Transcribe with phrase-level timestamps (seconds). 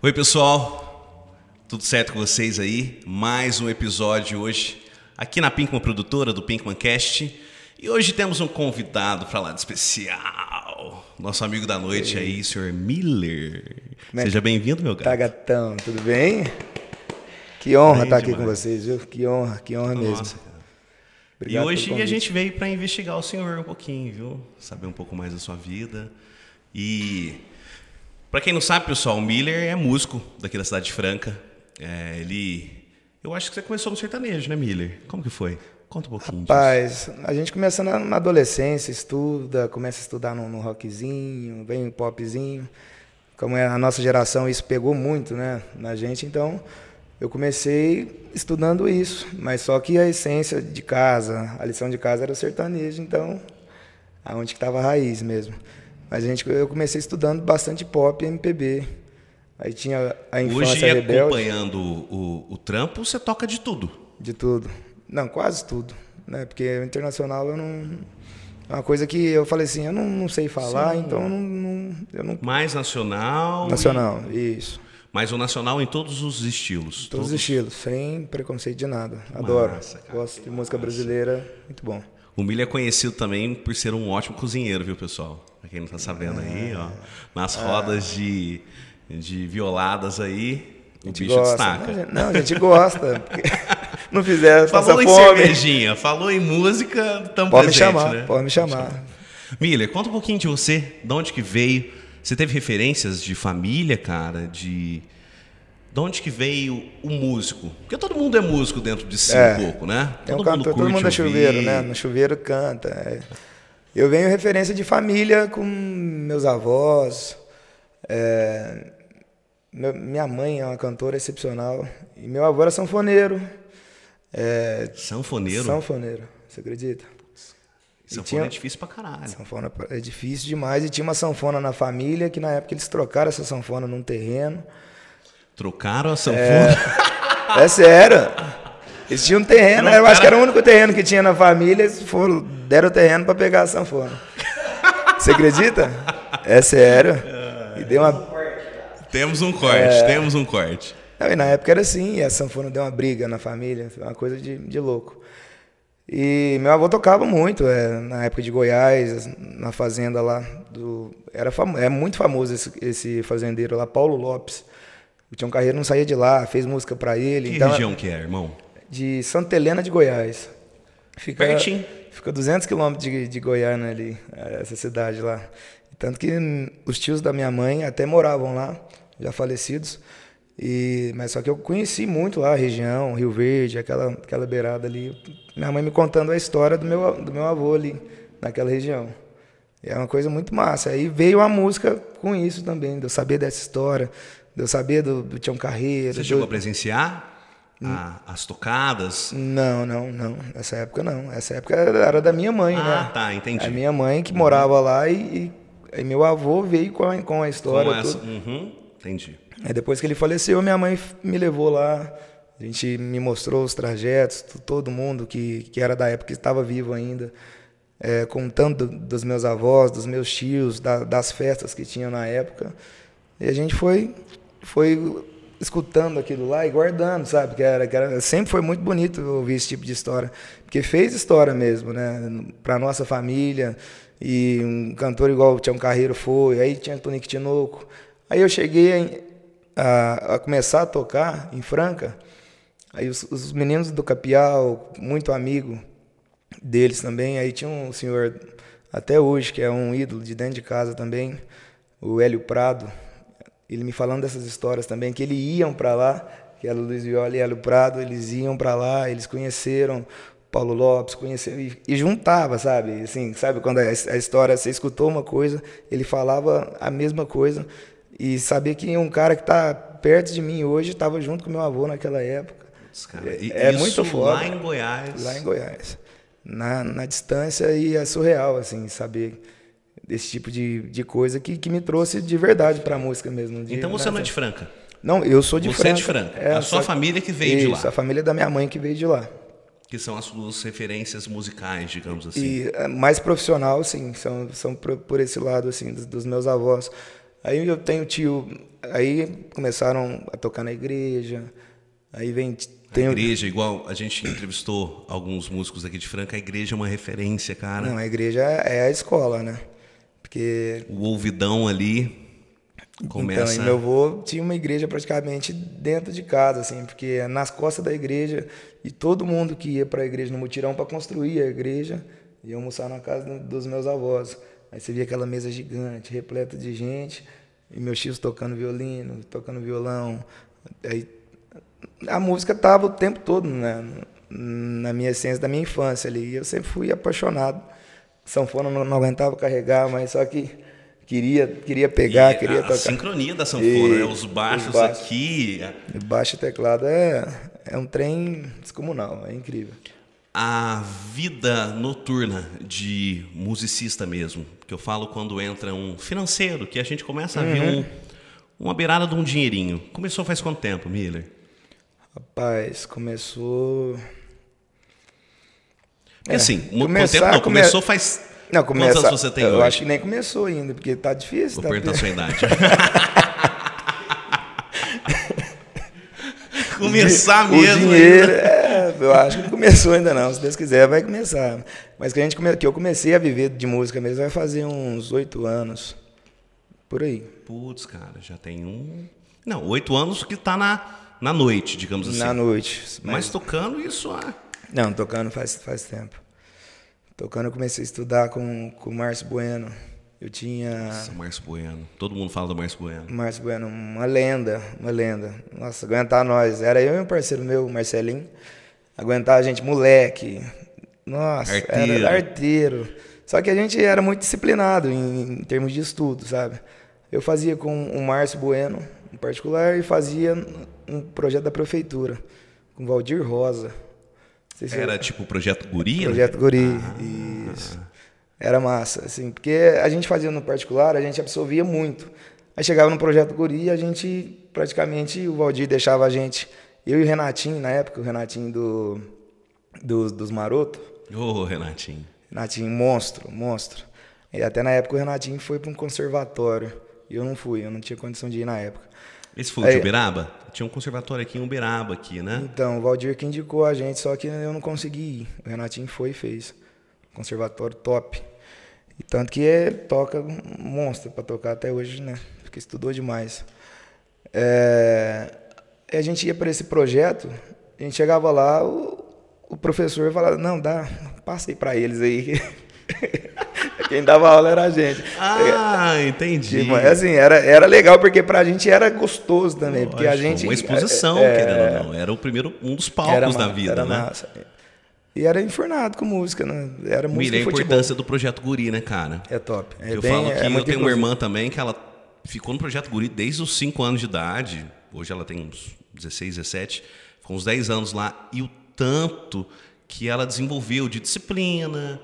[0.00, 1.36] Oi, pessoal.
[1.66, 3.00] Tudo certo com vocês aí?
[3.04, 4.80] Mais um episódio hoje
[5.16, 7.36] aqui na Pinkman Produtora do Pinkman Cast.
[7.76, 11.04] E hoje temos um convidado para lá de especial.
[11.18, 12.22] Nosso amigo da noite Ei.
[12.22, 13.82] aí, senhor Miller.
[14.14, 15.02] É Seja bem-vindo, meu gato.
[15.02, 15.76] Tá, gatão.
[15.78, 16.44] Tudo bem?
[17.58, 19.00] Que honra estar tá aqui com vocês, viu?
[19.00, 20.40] Que honra, que honra Nossa, mesmo.
[21.40, 24.40] Obrigado e hoje a gente veio para investigar o senhor um pouquinho, viu?
[24.60, 26.08] Saber um pouco mais da sua vida.
[26.72, 27.34] E
[28.30, 31.38] para quem não sabe, pessoal, o Miller é músico daqui da cidade de Franca.
[31.80, 32.86] É, ele.
[33.22, 35.00] Eu acho que você começou no sertanejo, né, Miller?
[35.08, 35.58] Como que foi?
[35.88, 37.14] Conta um pouquinho Rapaz, disso.
[37.24, 41.90] a gente começa na, na, adolescência, estuda, começa a estudar no, no rockzinho, vem um
[41.90, 42.68] popzinho.
[43.38, 46.60] Como é a nossa geração, isso pegou muito né, na gente, então
[47.20, 49.26] eu comecei estudando isso.
[49.32, 53.40] Mas só que a essência de casa, a lição de casa era o sertanejo, então
[54.24, 55.54] aonde que estava a raiz mesmo.
[56.10, 58.86] Mas a gente, eu comecei estudando bastante pop e MPB.
[59.58, 61.18] Aí tinha a infância Hoje, rebelde.
[61.20, 63.90] acompanhando o, o, o trampo, você toca de tudo?
[64.18, 64.70] De tudo.
[65.08, 65.94] Não, quase tudo.
[66.26, 66.44] Né?
[66.44, 67.98] Porque o internacional eu não...
[68.68, 71.00] É uma coisa que eu falei assim, eu não, não sei falar, Sim.
[71.00, 72.38] então não, não, eu não...
[72.42, 73.66] Mais nacional?
[73.66, 74.58] Nacional, e...
[74.58, 74.78] isso.
[75.10, 77.08] Mas o nacional em todos os estilos?
[77.08, 79.22] Todos, todos os estilos, sem preconceito de nada.
[79.34, 79.72] Adoro.
[79.72, 82.02] Massa, cara, Gosto de música brasileira, muito bom.
[82.36, 85.44] O Milho é conhecido também por ser um ótimo cozinheiro, viu, pessoal?
[85.60, 86.88] Pra quem não tá sabendo aí, ó.
[87.34, 87.60] Nas é.
[87.62, 88.60] rodas de,
[89.08, 91.78] de violadas aí, o bicho gosta.
[91.78, 92.08] destaca.
[92.12, 93.22] Não, a gente gosta.
[94.10, 95.24] não fizer, Falou em fome.
[95.24, 98.24] cervejinha, falou em música, tamo pode presente, me chamar, né?
[98.26, 99.04] Pode me chamar.
[99.60, 101.90] Miller, conta um pouquinho de você, de onde que veio.
[102.22, 105.02] Você teve referências de família, cara, de
[105.90, 107.70] de onde que veio o músico?
[107.80, 110.14] Porque todo mundo é músico dentro de si é, um pouco, né?
[110.26, 111.80] Todo, um mundo, todo mundo é chuveiro, né?
[111.80, 112.88] No chuveiro canta.
[112.88, 113.20] É.
[113.98, 117.36] Eu venho referência de família com meus avós.
[118.08, 118.92] É,
[119.72, 121.84] meu, minha mãe é uma cantora excepcional.
[122.16, 123.42] E meu avô era sanfoneiro.
[124.32, 125.64] É, sanfoneiro?
[125.64, 127.04] Sanfoneiro, você acredita?
[128.06, 129.28] Sanfona tinha, é difícil pra caralho.
[129.28, 130.84] Sanfona é difícil demais.
[130.84, 134.62] E tinha uma sanfona na família, que na época eles trocaram essa sanfona num terreno.
[135.56, 136.70] Trocaram a sanfona?
[137.58, 138.18] É, é sério.
[139.08, 141.84] Eles tinham um terreno, eu acho que era o único terreno que tinha na família,
[141.84, 144.12] eles foram, deram o terreno para pegar a sanfona.
[145.18, 145.90] Você acredita?
[146.44, 147.22] É sério.
[147.76, 148.12] E deu uma...
[149.10, 150.02] Temos um corte, é...
[150.02, 150.94] temos um corte.
[151.18, 154.36] Não, e na época era assim, a sanfona deu uma briga na família, uma coisa
[154.36, 155.18] de, de louco.
[156.10, 160.40] E meu avô tocava muito, é, na época de Goiás, na fazenda lá.
[160.70, 164.64] Do, era fam, é muito famoso esse, esse fazendeiro lá, Paulo Lopes.
[165.30, 167.50] O Tião Carreiro não saía de lá, fez música para ele.
[167.50, 168.50] Que então, região que é, irmão?
[168.88, 170.48] De Santa Helena de Goiás.
[171.16, 171.84] Fica, Pertinho.
[172.10, 174.16] Fica 200 quilômetros de, de Goiânia ali,
[174.60, 175.42] essa cidade lá.
[175.98, 176.30] Tanto que
[176.86, 178.80] os tios da minha mãe até moravam lá,
[179.18, 180.00] já falecidos.
[180.58, 184.86] E, mas só que eu conheci muito lá a região, Rio Verde, aquela, aquela beirada
[184.86, 185.16] ali.
[185.56, 188.00] Minha mãe me contando a história do meu, do meu avô ali,
[188.40, 189.08] naquela região.
[189.82, 190.90] E é uma coisa muito massa.
[190.90, 194.10] Aí veio a música com isso também, de eu saber dessa história,
[194.54, 196.14] de eu saber do, do Tião Carreiro.
[196.14, 197.37] Você chegou a presenciar
[197.84, 199.32] a, as tocadas?
[199.32, 200.36] Não, não, não.
[200.54, 201.32] Nessa época não.
[201.32, 202.94] Essa época era da minha mãe, ah, né?
[202.94, 203.66] Ah, tá, entendi.
[203.66, 205.52] A minha mãe que morava lá e,
[205.94, 207.92] e, e, meu avô veio com a, com a história.
[207.92, 209.38] Com essa, uhum, entendi.
[209.64, 212.12] Aí depois que ele faleceu, minha mãe me levou lá.
[212.58, 216.62] A gente me mostrou os trajetos, todo mundo que, que era da época que estava
[216.64, 217.32] vivo ainda.
[218.00, 222.72] É, contando dos meus avós, dos meus tios, da, das festas que tinham na época.
[223.40, 224.14] E a gente foi
[224.62, 225.24] foi
[225.60, 227.54] escutando aquilo lá e guardando, sabe?
[227.54, 230.30] Que era, que era, sempre foi muito bonito ouvir esse tipo de história,
[230.64, 232.44] porque fez história mesmo, né?
[232.62, 233.76] Para nossa família
[234.20, 237.86] e um cantor igual o Tião Carreiro foi, aí tinha Tonico Tinoco.
[238.30, 239.24] Aí eu cheguei
[239.74, 242.16] a, a, começar a tocar em Franca,
[242.92, 245.80] aí os, os, meninos do Capial, muito amigo
[246.62, 248.34] deles também, aí tinha um senhor
[248.92, 251.40] até hoje que é um ídolo de dentro de casa também,
[252.00, 252.90] o Hélio Prado,
[253.68, 256.26] ele me falando dessas histórias também, que eles iam para lá,
[256.60, 260.06] que era o Luiz Viola e Hélio Prado, eles iam para lá, eles conheceram
[260.50, 263.02] Paulo Lopes, conheceram e, e juntava, sabe?
[263.02, 267.66] Assim, sabe quando a, a, história, você escutou uma coisa, ele falava a mesma coisa
[268.18, 271.60] e sabia que um cara que está perto de mim hoje estava junto com meu
[271.60, 272.66] avô naquela época.
[273.12, 274.32] Cara, é, é muito foda.
[274.32, 275.22] lá em Goiás.
[275.22, 275.98] Lá em Goiás.
[276.42, 279.40] Na, na distância e é surreal, assim, saber
[280.08, 283.62] desse tipo de, de coisa que, que me trouxe de verdade para a música mesmo.
[283.62, 284.70] De, então você né, não é de Franca?
[285.02, 285.96] Não, eu sou de você Franca.
[285.96, 286.38] Você é de Franca.
[286.40, 287.88] É, a sua família que veio isso, de lá.
[287.90, 289.28] a família da minha mãe que veio de lá.
[289.86, 292.40] Que são as suas referências musicais, digamos assim.
[292.40, 296.46] E é, mais profissional, sim, são, são por, por esse lado, assim, dos, dos, meus
[296.46, 296.90] avós.
[297.44, 298.48] Aí eu tenho tio.
[298.82, 301.44] Aí começaram a tocar na igreja.
[302.12, 302.56] Aí vem.
[302.92, 306.76] Tem a igreja, igual a gente entrevistou alguns músicos aqui de Franca, a igreja é
[306.76, 307.86] uma referência, cara.
[307.86, 309.60] Não, a igreja é a escola, né?
[310.38, 310.86] Porque.
[310.88, 312.28] O ouvidão ali.
[313.08, 313.52] Começa...
[313.54, 317.84] Então, e meu avô tinha uma igreja praticamente dentro de casa, assim, porque nas costas
[317.84, 318.48] da igreja
[318.82, 322.04] e todo mundo que ia para a igreja no mutirão para construir a igreja
[322.42, 324.36] ia almoçar na casa dos meus avós.
[324.72, 327.24] Aí você via aquela mesa gigante, repleta de gente,
[327.70, 330.24] e meus tios tocando violino, tocando violão.
[330.84, 331.08] Aí
[332.08, 333.84] a música tava o tempo todo né,
[334.28, 336.30] na minha essência da minha infância ali.
[336.30, 337.62] E eu sempre fui apaixonado.
[338.28, 340.50] Sanfona não, não aguentava carregar, mas só que
[341.06, 342.74] queria queria pegar, e queria a tocar.
[342.74, 344.04] A sincronia da sanfona, e, né?
[344.04, 345.60] os, baixos os baixos aqui.
[345.94, 347.26] O baixo e teclado é,
[347.64, 349.72] é um trem descomunal, é incrível
[350.40, 356.84] a vida noturna de musicista mesmo, que eu falo quando entra um financeiro, que a
[356.84, 357.52] gente começa a uhum.
[357.52, 357.84] ver um,
[358.60, 359.80] uma beirada de um dinheirinho.
[359.92, 361.24] Começou faz quanto tempo, Miller?
[362.14, 363.98] Rapaz, começou.
[366.28, 367.56] É, assim, começar, tempo, não, come...
[367.56, 368.20] começou faz.
[368.52, 368.92] Não, começa...
[368.92, 369.58] Quantos anos você tem eu hoje?
[369.58, 371.60] Eu acho que nem começou ainda, porque tá difícil.
[371.60, 372.36] Vou tá perguntar a sua idade.
[376.78, 377.88] começar o mesmo.
[377.88, 380.32] dinheiro, é, eu acho que não começou ainda não.
[380.32, 381.64] Se Deus quiser, vai começar.
[381.98, 385.12] Mas que, a gente que eu comecei a viver de música mesmo vai fazer uns
[385.12, 385.96] oito anos.
[386.88, 387.20] Por aí.
[387.46, 389.06] Putz, cara, já tem um.
[389.44, 390.80] Não, oito anos que tá na,
[391.20, 392.18] na noite, digamos assim.
[392.18, 392.82] Na noite.
[393.02, 394.10] Mas, mas tocando isso.
[394.10, 394.32] Ah...
[394.72, 396.20] Não, tocando faz, faz tempo.
[397.16, 399.72] Tocando eu comecei a estudar com, com o Márcio Bueno.
[400.20, 400.86] Eu tinha.
[400.86, 401.88] Nossa, Márcio Bueno.
[401.98, 403.04] Todo mundo fala do Márcio Bueno.
[403.08, 405.34] Márcio Bueno, uma lenda, uma lenda.
[405.52, 406.60] Nossa, aguentar nós.
[406.60, 408.28] Era eu e um parceiro meu, Marcelinho.
[408.96, 410.42] Aguentar a gente, moleque.
[411.06, 411.92] Nossa, arteiro.
[411.92, 412.88] era arteiro.
[413.24, 416.60] Só que a gente era muito disciplinado em, em termos de estudo, sabe?
[417.10, 418.78] Eu fazia com o Márcio Bueno,
[419.12, 420.34] em particular, e fazia
[420.86, 422.18] um projeto da prefeitura,
[422.74, 423.72] com o Valdir Rosa.
[424.66, 424.98] Se era eu...
[424.98, 426.02] tipo o Projeto Guri?
[426.02, 427.52] Projeto Guri, ah.
[427.54, 427.78] isso.
[428.40, 432.10] Era massa, assim, porque a gente fazia no particular, a gente absorvia muito.
[432.56, 436.48] Aí chegava no projeto Guri, a gente praticamente, o Valdir deixava a gente,
[436.84, 439.00] eu e o Renatinho, na época, o Renatinho do,
[439.82, 440.80] do dos Maroto.
[441.12, 442.04] Ô, oh, Renatinho.
[442.30, 443.84] Renatinho, monstro, monstro.
[444.32, 446.72] E até na época o Renatinho foi para um conservatório.
[447.08, 448.87] E eu não fui, eu não tinha condição de ir na época.
[449.38, 450.28] Esse foi o de Uberaba?
[450.52, 452.42] Tinha um conservatório aqui em Uberaba, aqui, né?
[452.42, 455.28] Então, o Valdir que indicou a gente, só que eu não consegui ir.
[455.46, 456.52] O Renatinho foi e fez
[457.14, 458.20] conservatório top.
[458.98, 460.20] E tanto que é, toca
[460.58, 462.18] monstro para tocar até hoje, né?
[462.42, 463.44] Porque estudou demais.
[464.32, 465.30] É,
[465.92, 467.30] a gente ia para esse projeto,
[467.78, 469.04] a gente chegava lá, o,
[469.48, 470.88] o professor falava, não, dá,
[471.24, 472.40] passa aí para eles aí.
[473.88, 475.02] Quem dava aula era a gente.
[475.18, 476.62] Ah, entendi.
[476.62, 479.84] Tipo, assim, era, era legal porque pra gente era gostoso também.
[479.84, 480.44] Lógico, porque a gente.
[480.44, 481.94] Uma exposição, é, querendo ou não.
[481.94, 483.98] Era o primeiro, um dos palcos da vida, né?
[483.98, 484.28] Massa.
[485.16, 486.70] E era enfurnado com música, né?
[486.84, 489.20] Era música Mira, a importância do Projeto Guri, né, cara?
[489.28, 489.74] É top.
[489.80, 491.74] É eu bem, falo que é eu tenho uma irmã também que ela
[492.24, 494.64] ficou no Projeto Guri desde os 5 anos de idade.
[494.92, 496.84] Hoje ela tem uns 16, 17.
[497.20, 498.28] Ficou uns 10 anos lá.
[498.32, 499.44] E o tanto
[499.88, 502.00] que ela desenvolveu de disciplina,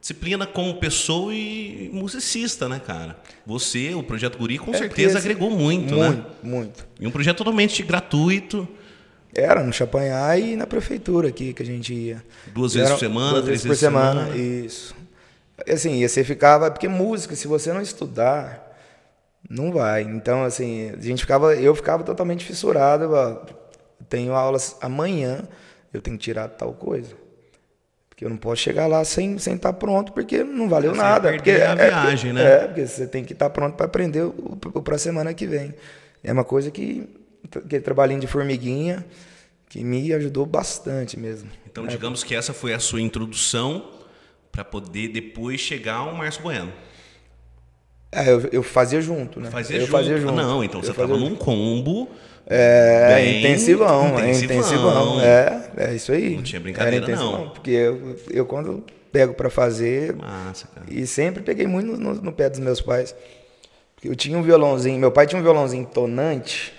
[0.00, 3.18] disciplina como pessoa e musicista, né, cara?
[3.46, 6.08] Você, o Projeto Guri, com é certeza agregou muito, muito, né?
[6.08, 6.86] Muito, muito.
[6.98, 8.66] E um projeto totalmente gratuito.
[9.32, 12.24] Era no Chapanhar e na prefeitura aqui que a gente ia.
[12.52, 14.94] Duas vezes por semana, duas vezes por semana, semana, isso.
[15.68, 18.76] Assim, você ficava, porque música, se você não estudar,
[19.48, 20.02] não vai.
[20.02, 23.44] Então, assim, a gente ficava, eu ficava totalmente fissurado, ó,
[24.08, 25.42] tenho aulas amanhã,
[25.92, 27.14] eu tenho que tirar tal coisa.
[28.20, 31.00] Porque eu não posso chegar lá sem sem estar tá pronto, porque não valeu você
[31.00, 31.32] nada.
[31.32, 32.52] Porque a é, viagem, é, né?
[32.52, 34.30] É, porque você tem que estar tá pronto para aprender
[34.84, 35.72] para a semana que vem.
[36.22, 37.08] É uma coisa que
[37.56, 39.06] aquele trabalhinho de formiguinha
[39.70, 41.48] que me ajudou bastante mesmo.
[41.66, 43.90] Então, digamos que essa foi a sua introdução
[44.52, 46.70] para poder depois chegar ao Márcio Bueno.
[48.12, 49.50] É, eu, eu, fazia junto, né?
[49.50, 49.92] Fazia eu junto.
[49.92, 50.38] fazia junto.
[50.38, 52.10] Ah, não, então eu você estava num combo.
[52.52, 54.26] É, bem intensivão, intensivão.
[54.26, 55.20] É intensivão.
[55.20, 56.34] É, é isso aí.
[56.34, 57.50] Não tinha brincadeira, não.
[57.50, 60.16] Porque eu, eu quando pego para fazer.
[60.16, 60.84] Massa, cara.
[60.90, 63.14] E sempre peguei muito no, no, pé dos meus pais.
[64.02, 66.74] Eu tinha um violãozinho, meu pai tinha um violãozinho tonante.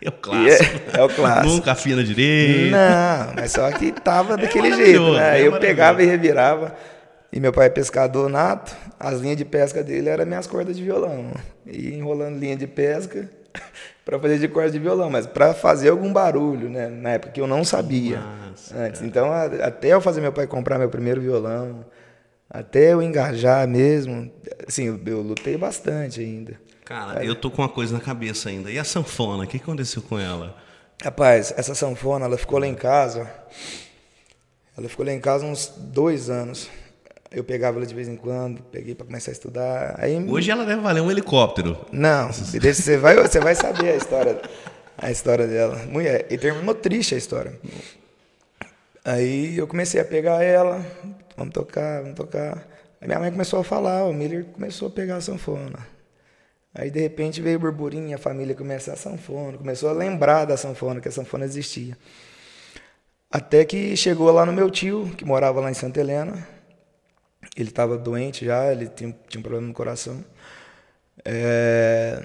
[0.00, 0.80] É o clássico.
[0.94, 1.54] É, é, o clássico.
[1.54, 2.70] Nunca afina direito.
[2.70, 5.12] Não, mas só que tava é daquele jeito.
[5.12, 5.40] Né?
[5.40, 6.74] É eu pegava e revirava.
[7.30, 10.82] E meu pai é pescador nato, as linhas de pesca dele eram minhas cordas de
[10.82, 11.32] violão.
[11.66, 13.28] E enrolando linha de pesca
[14.04, 16.88] para fazer de corda de violão, mas para fazer algum barulho, né?
[16.88, 19.00] Na época que eu não sabia Nossa, antes.
[19.00, 19.08] Cara.
[19.08, 19.32] Então,
[19.62, 21.84] até eu fazer meu pai comprar meu primeiro violão,
[22.50, 24.30] até eu engajar mesmo,
[24.68, 26.60] assim, eu, eu lutei bastante ainda.
[26.84, 28.70] Cara, Aí, eu tô com uma coisa na cabeça ainda.
[28.70, 29.44] E a sanfona?
[29.44, 30.54] O que aconteceu com ela?
[31.02, 33.30] Rapaz, essa sanfona, ela ficou lá em casa.
[34.76, 36.68] Ela ficou lá em casa uns dois anos.
[37.34, 39.96] Eu pegava ela de vez em quando, peguei para começar a estudar.
[39.98, 41.76] Aí, Hoje ela deve valer um helicóptero.
[41.90, 44.40] Não, você vai, você vai saber a história,
[44.96, 45.76] a história dela.
[45.86, 47.58] Mulher, e terminou triste a história.
[49.04, 50.84] Aí eu comecei a pegar ela,
[51.36, 52.66] vamos tocar, vamos tocar.
[53.00, 55.78] Aí minha mãe começou a falar, o Miller começou a pegar a sanfona.
[56.72, 60.56] Aí de repente veio o burburinho, a família começou a sanfona, começou a lembrar da
[60.56, 61.98] sanfona, que a sanfona existia.
[63.30, 66.53] Até que chegou lá no meu tio, que morava lá em Santa Helena.
[67.56, 70.24] Ele estava doente já, ele tinha, tinha um problema no coração.
[71.24, 72.22] É...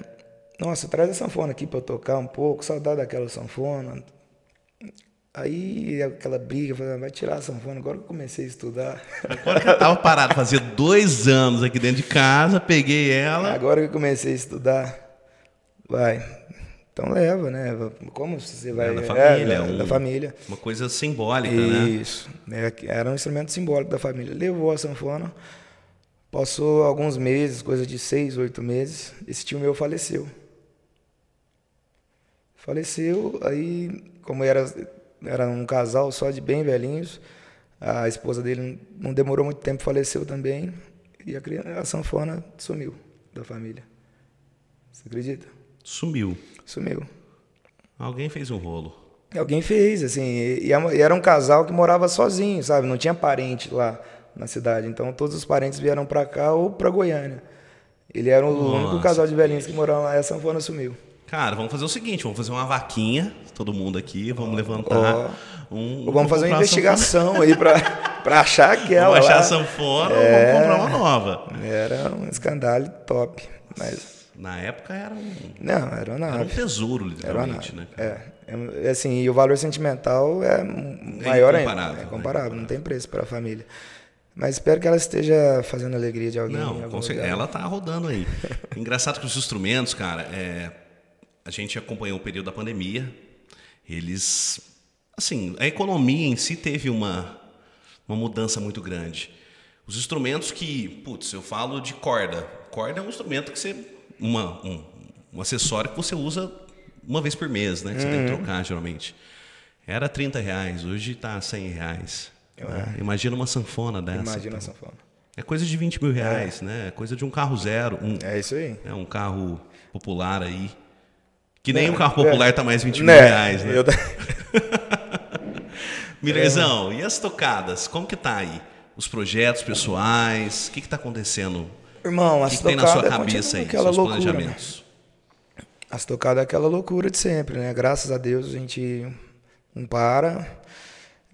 [0.58, 4.02] Nossa, traz a sanfona aqui para eu tocar um pouco, saudade daquela sanfona.
[5.32, 9.02] Aí aquela briga, falei, ah, vai tirar a sanfona, agora que eu comecei a estudar.
[9.28, 13.52] Agora que eu tava parado, fazia dois anos aqui dentro de casa, peguei ela.
[13.52, 14.98] Agora que eu comecei a estudar,
[15.88, 16.39] vai.
[16.92, 17.70] Então leva, né?
[18.12, 18.90] Como você vai.
[18.90, 19.54] É, da família.
[19.54, 20.34] É, um, da família.
[20.48, 22.28] Uma coisa simbólica, Isso.
[22.46, 22.68] né?
[22.68, 22.84] Isso.
[22.86, 24.34] É, era um instrumento simbólico da família.
[24.34, 25.32] Levou a sanfona,
[26.30, 30.28] passou alguns meses, coisa de seis, oito meses, esse tio meu faleceu.
[32.56, 34.66] Faleceu, aí, como era
[35.24, 37.20] era um casal só de bem velhinhos.
[37.80, 40.72] A esposa dele não demorou muito tempo, faleceu também.
[41.26, 42.94] E a, criança, a sanfona sumiu
[43.32, 43.82] da família.
[44.92, 45.46] Você acredita?
[45.82, 46.36] Sumiu.
[46.70, 47.02] Sumiu.
[47.98, 48.94] Alguém fez um rolo.
[49.36, 50.22] Alguém fez, assim.
[50.22, 52.86] E, e era um casal que morava sozinho, sabe?
[52.86, 54.00] Não tinha parente lá
[54.36, 54.86] na cidade.
[54.86, 57.42] Então todos os parentes vieram para cá ou para Goiânia.
[58.14, 58.76] Ele era o Nossa.
[58.76, 60.96] único casal de velhinhos que morava lá e a sanfona sumiu.
[61.26, 65.32] Cara, vamos fazer o seguinte, vamos fazer uma vaquinha, todo mundo aqui, vamos levantar
[65.70, 65.74] oh.
[65.74, 66.06] um...
[66.06, 67.80] Ou vamos fazer uma investigação aí para
[68.22, 69.40] para achar aquela Vamos achar lá.
[69.40, 70.52] a sanfona é...
[70.52, 71.48] vamos comprar uma nova.
[71.64, 73.42] Era um escandalho top,
[73.76, 74.19] mas...
[74.40, 75.34] Na época era um...
[75.60, 77.86] Não, era, uma era um tesouro, literalmente, né?
[77.98, 80.64] É, é, assim, e o valor sentimental é, é
[81.28, 82.00] maior ainda.
[82.00, 83.66] É comparável, não tem preço para a família.
[84.34, 86.56] Mas espero que ela esteja fazendo alegria de alguém.
[86.56, 87.28] Não, com certeza.
[87.28, 88.26] Ela tá rodando aí.
[88.74, 90.70] Engraçado que os instrumentos, cara, é,
[91.44, 93.14] a gente acompanhou o período da pandemia.
[93.86, 94.58] Eles,
[95.18, 97.38] assim, a economia em si teve uma,
[98.08, 99.30] uma mudança muito grande.
[99.86, 102.42] Os instrumentos que, putz, eu falo de corda.
[102.70, 103.74] Corda é um instrumento que você,
[104.20, 104.84] uma, um,
[105.32, 106.52] um acessório que você usa
[107.06, 107.94] uma vez por mês, né?
[107.94, 108.12] Que você uhum.
[108.12, 109.14] tem que trocar geralmente.
[109.86, 112.30] Era 30 reais, hoje está 100 reais.
[112.56, 112.96] Né?
[112.98, 114.20] Imagina uma sanfona dessa.
[114.20, 114.92] Imagina uma sanfona.
[115.36, 116.64] É coisa de 20 mil reais, é.
[116.64, 116.88] né?
[116.88, 117.98] É coisa de um carro zero.
[118.02, 118.78] Um, é isso aí.
[118.84, 119.60] É um carro
[119.92, 120.70] popular aí.
[121.62, 123.74] Que nem um carro popular está mais 20 mil reais, né?
[123.76, 123.84] Eu...
[126.22, 127.88] Milerzão, e as tocadas?
[127.88, 128.60] Como que tá aí?
[128.96, 130.68] Os projetos pessoais?
[130.68, 131.70] O que está acontecendo?
[132.04, 134.84] Irmão, as que, que tem na sua cabeça aí, seus loucura, planejamentos?
[135.90, 137.74] As tocadas é aquela loucura de sempre, né?
[137.74, 139.06] Graças a Deus a gente
[139.74, 140.46] não para.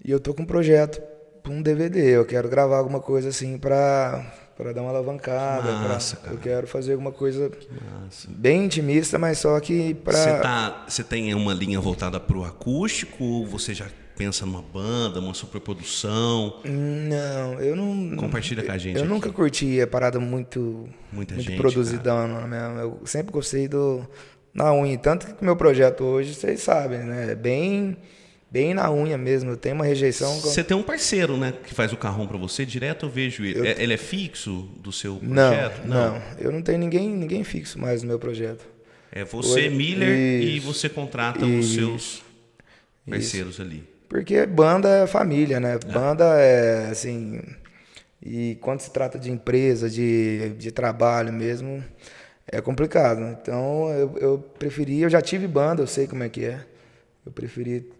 [0.03, 1.01] E eu tô com um projeto
[1.41, 2.17] para um DVD.
[2.17, 4.25] Eu quero gravar alguma coisa assim para
[4.57, 5.71] para dar uma alavancada.
[5.71, 7.51] Massa, pra, eu quero fazer alguma coisa
[8.27, 10.85] bem intimista, mas só que para.
[10.87, 13.85] Você tá, tem uma linha voltada para o acústico ou você já
[14.17, 16.59] pensa numa banda, uma superprodução?
[16.65, 18.17] Não, eu não.
[18.17, 18.97] Compartilha com a gente.
[18.97, 19.13] Eu aqui.
[19.13, 22.47] nunca curti a parada muito, Muita muito gente, produzidão.
[22.47, 22.81] Né?
[22.81, 24.05] Eu sempre gostei do
[24.53, 24.97] na unha.
[24.97, 27.31] Tanto que o meu projeto hoje, vocês sabem, né?
[27.31, 27.95] É bem
[28.49, 29.51] bem na unha mesmo.
[29.51, 30.39] Eu tenho uma rejeição.
[30.39, 33.05] Você tem um parceiro, né, que faz o carrão para você direto.
[33.05, 33.59] Eu vejo ele.
[33.59, 33.65] Eu...
[33.65, 35.85] É, ele é fixo do seu projeto?
[35.85, 38.65] Não, não, Eu não tenho ninguém, ninguém fixo mais no meu projeto.
[39.11, 42.23] É você, Hoje, Miller, isso, e você contrata isso, os seus
[43.07, 43.61] parceiros isso.
[43.61, 43.96] ali.
[44.07, 45.75] Porque banda é família, né?
[45.75, 45.93] É.
[45.93, 47.41] Banda é assim.
[48.21, 51.83] E quando se trata de empresa, de, de trabalho mesmo,
[52.47, 53.21] é complicado.
[53.41, 56.65] Então eu, eu preferi, eu já tive banda, eu sei como é que é.
[57.25, 57.91] Eu preferi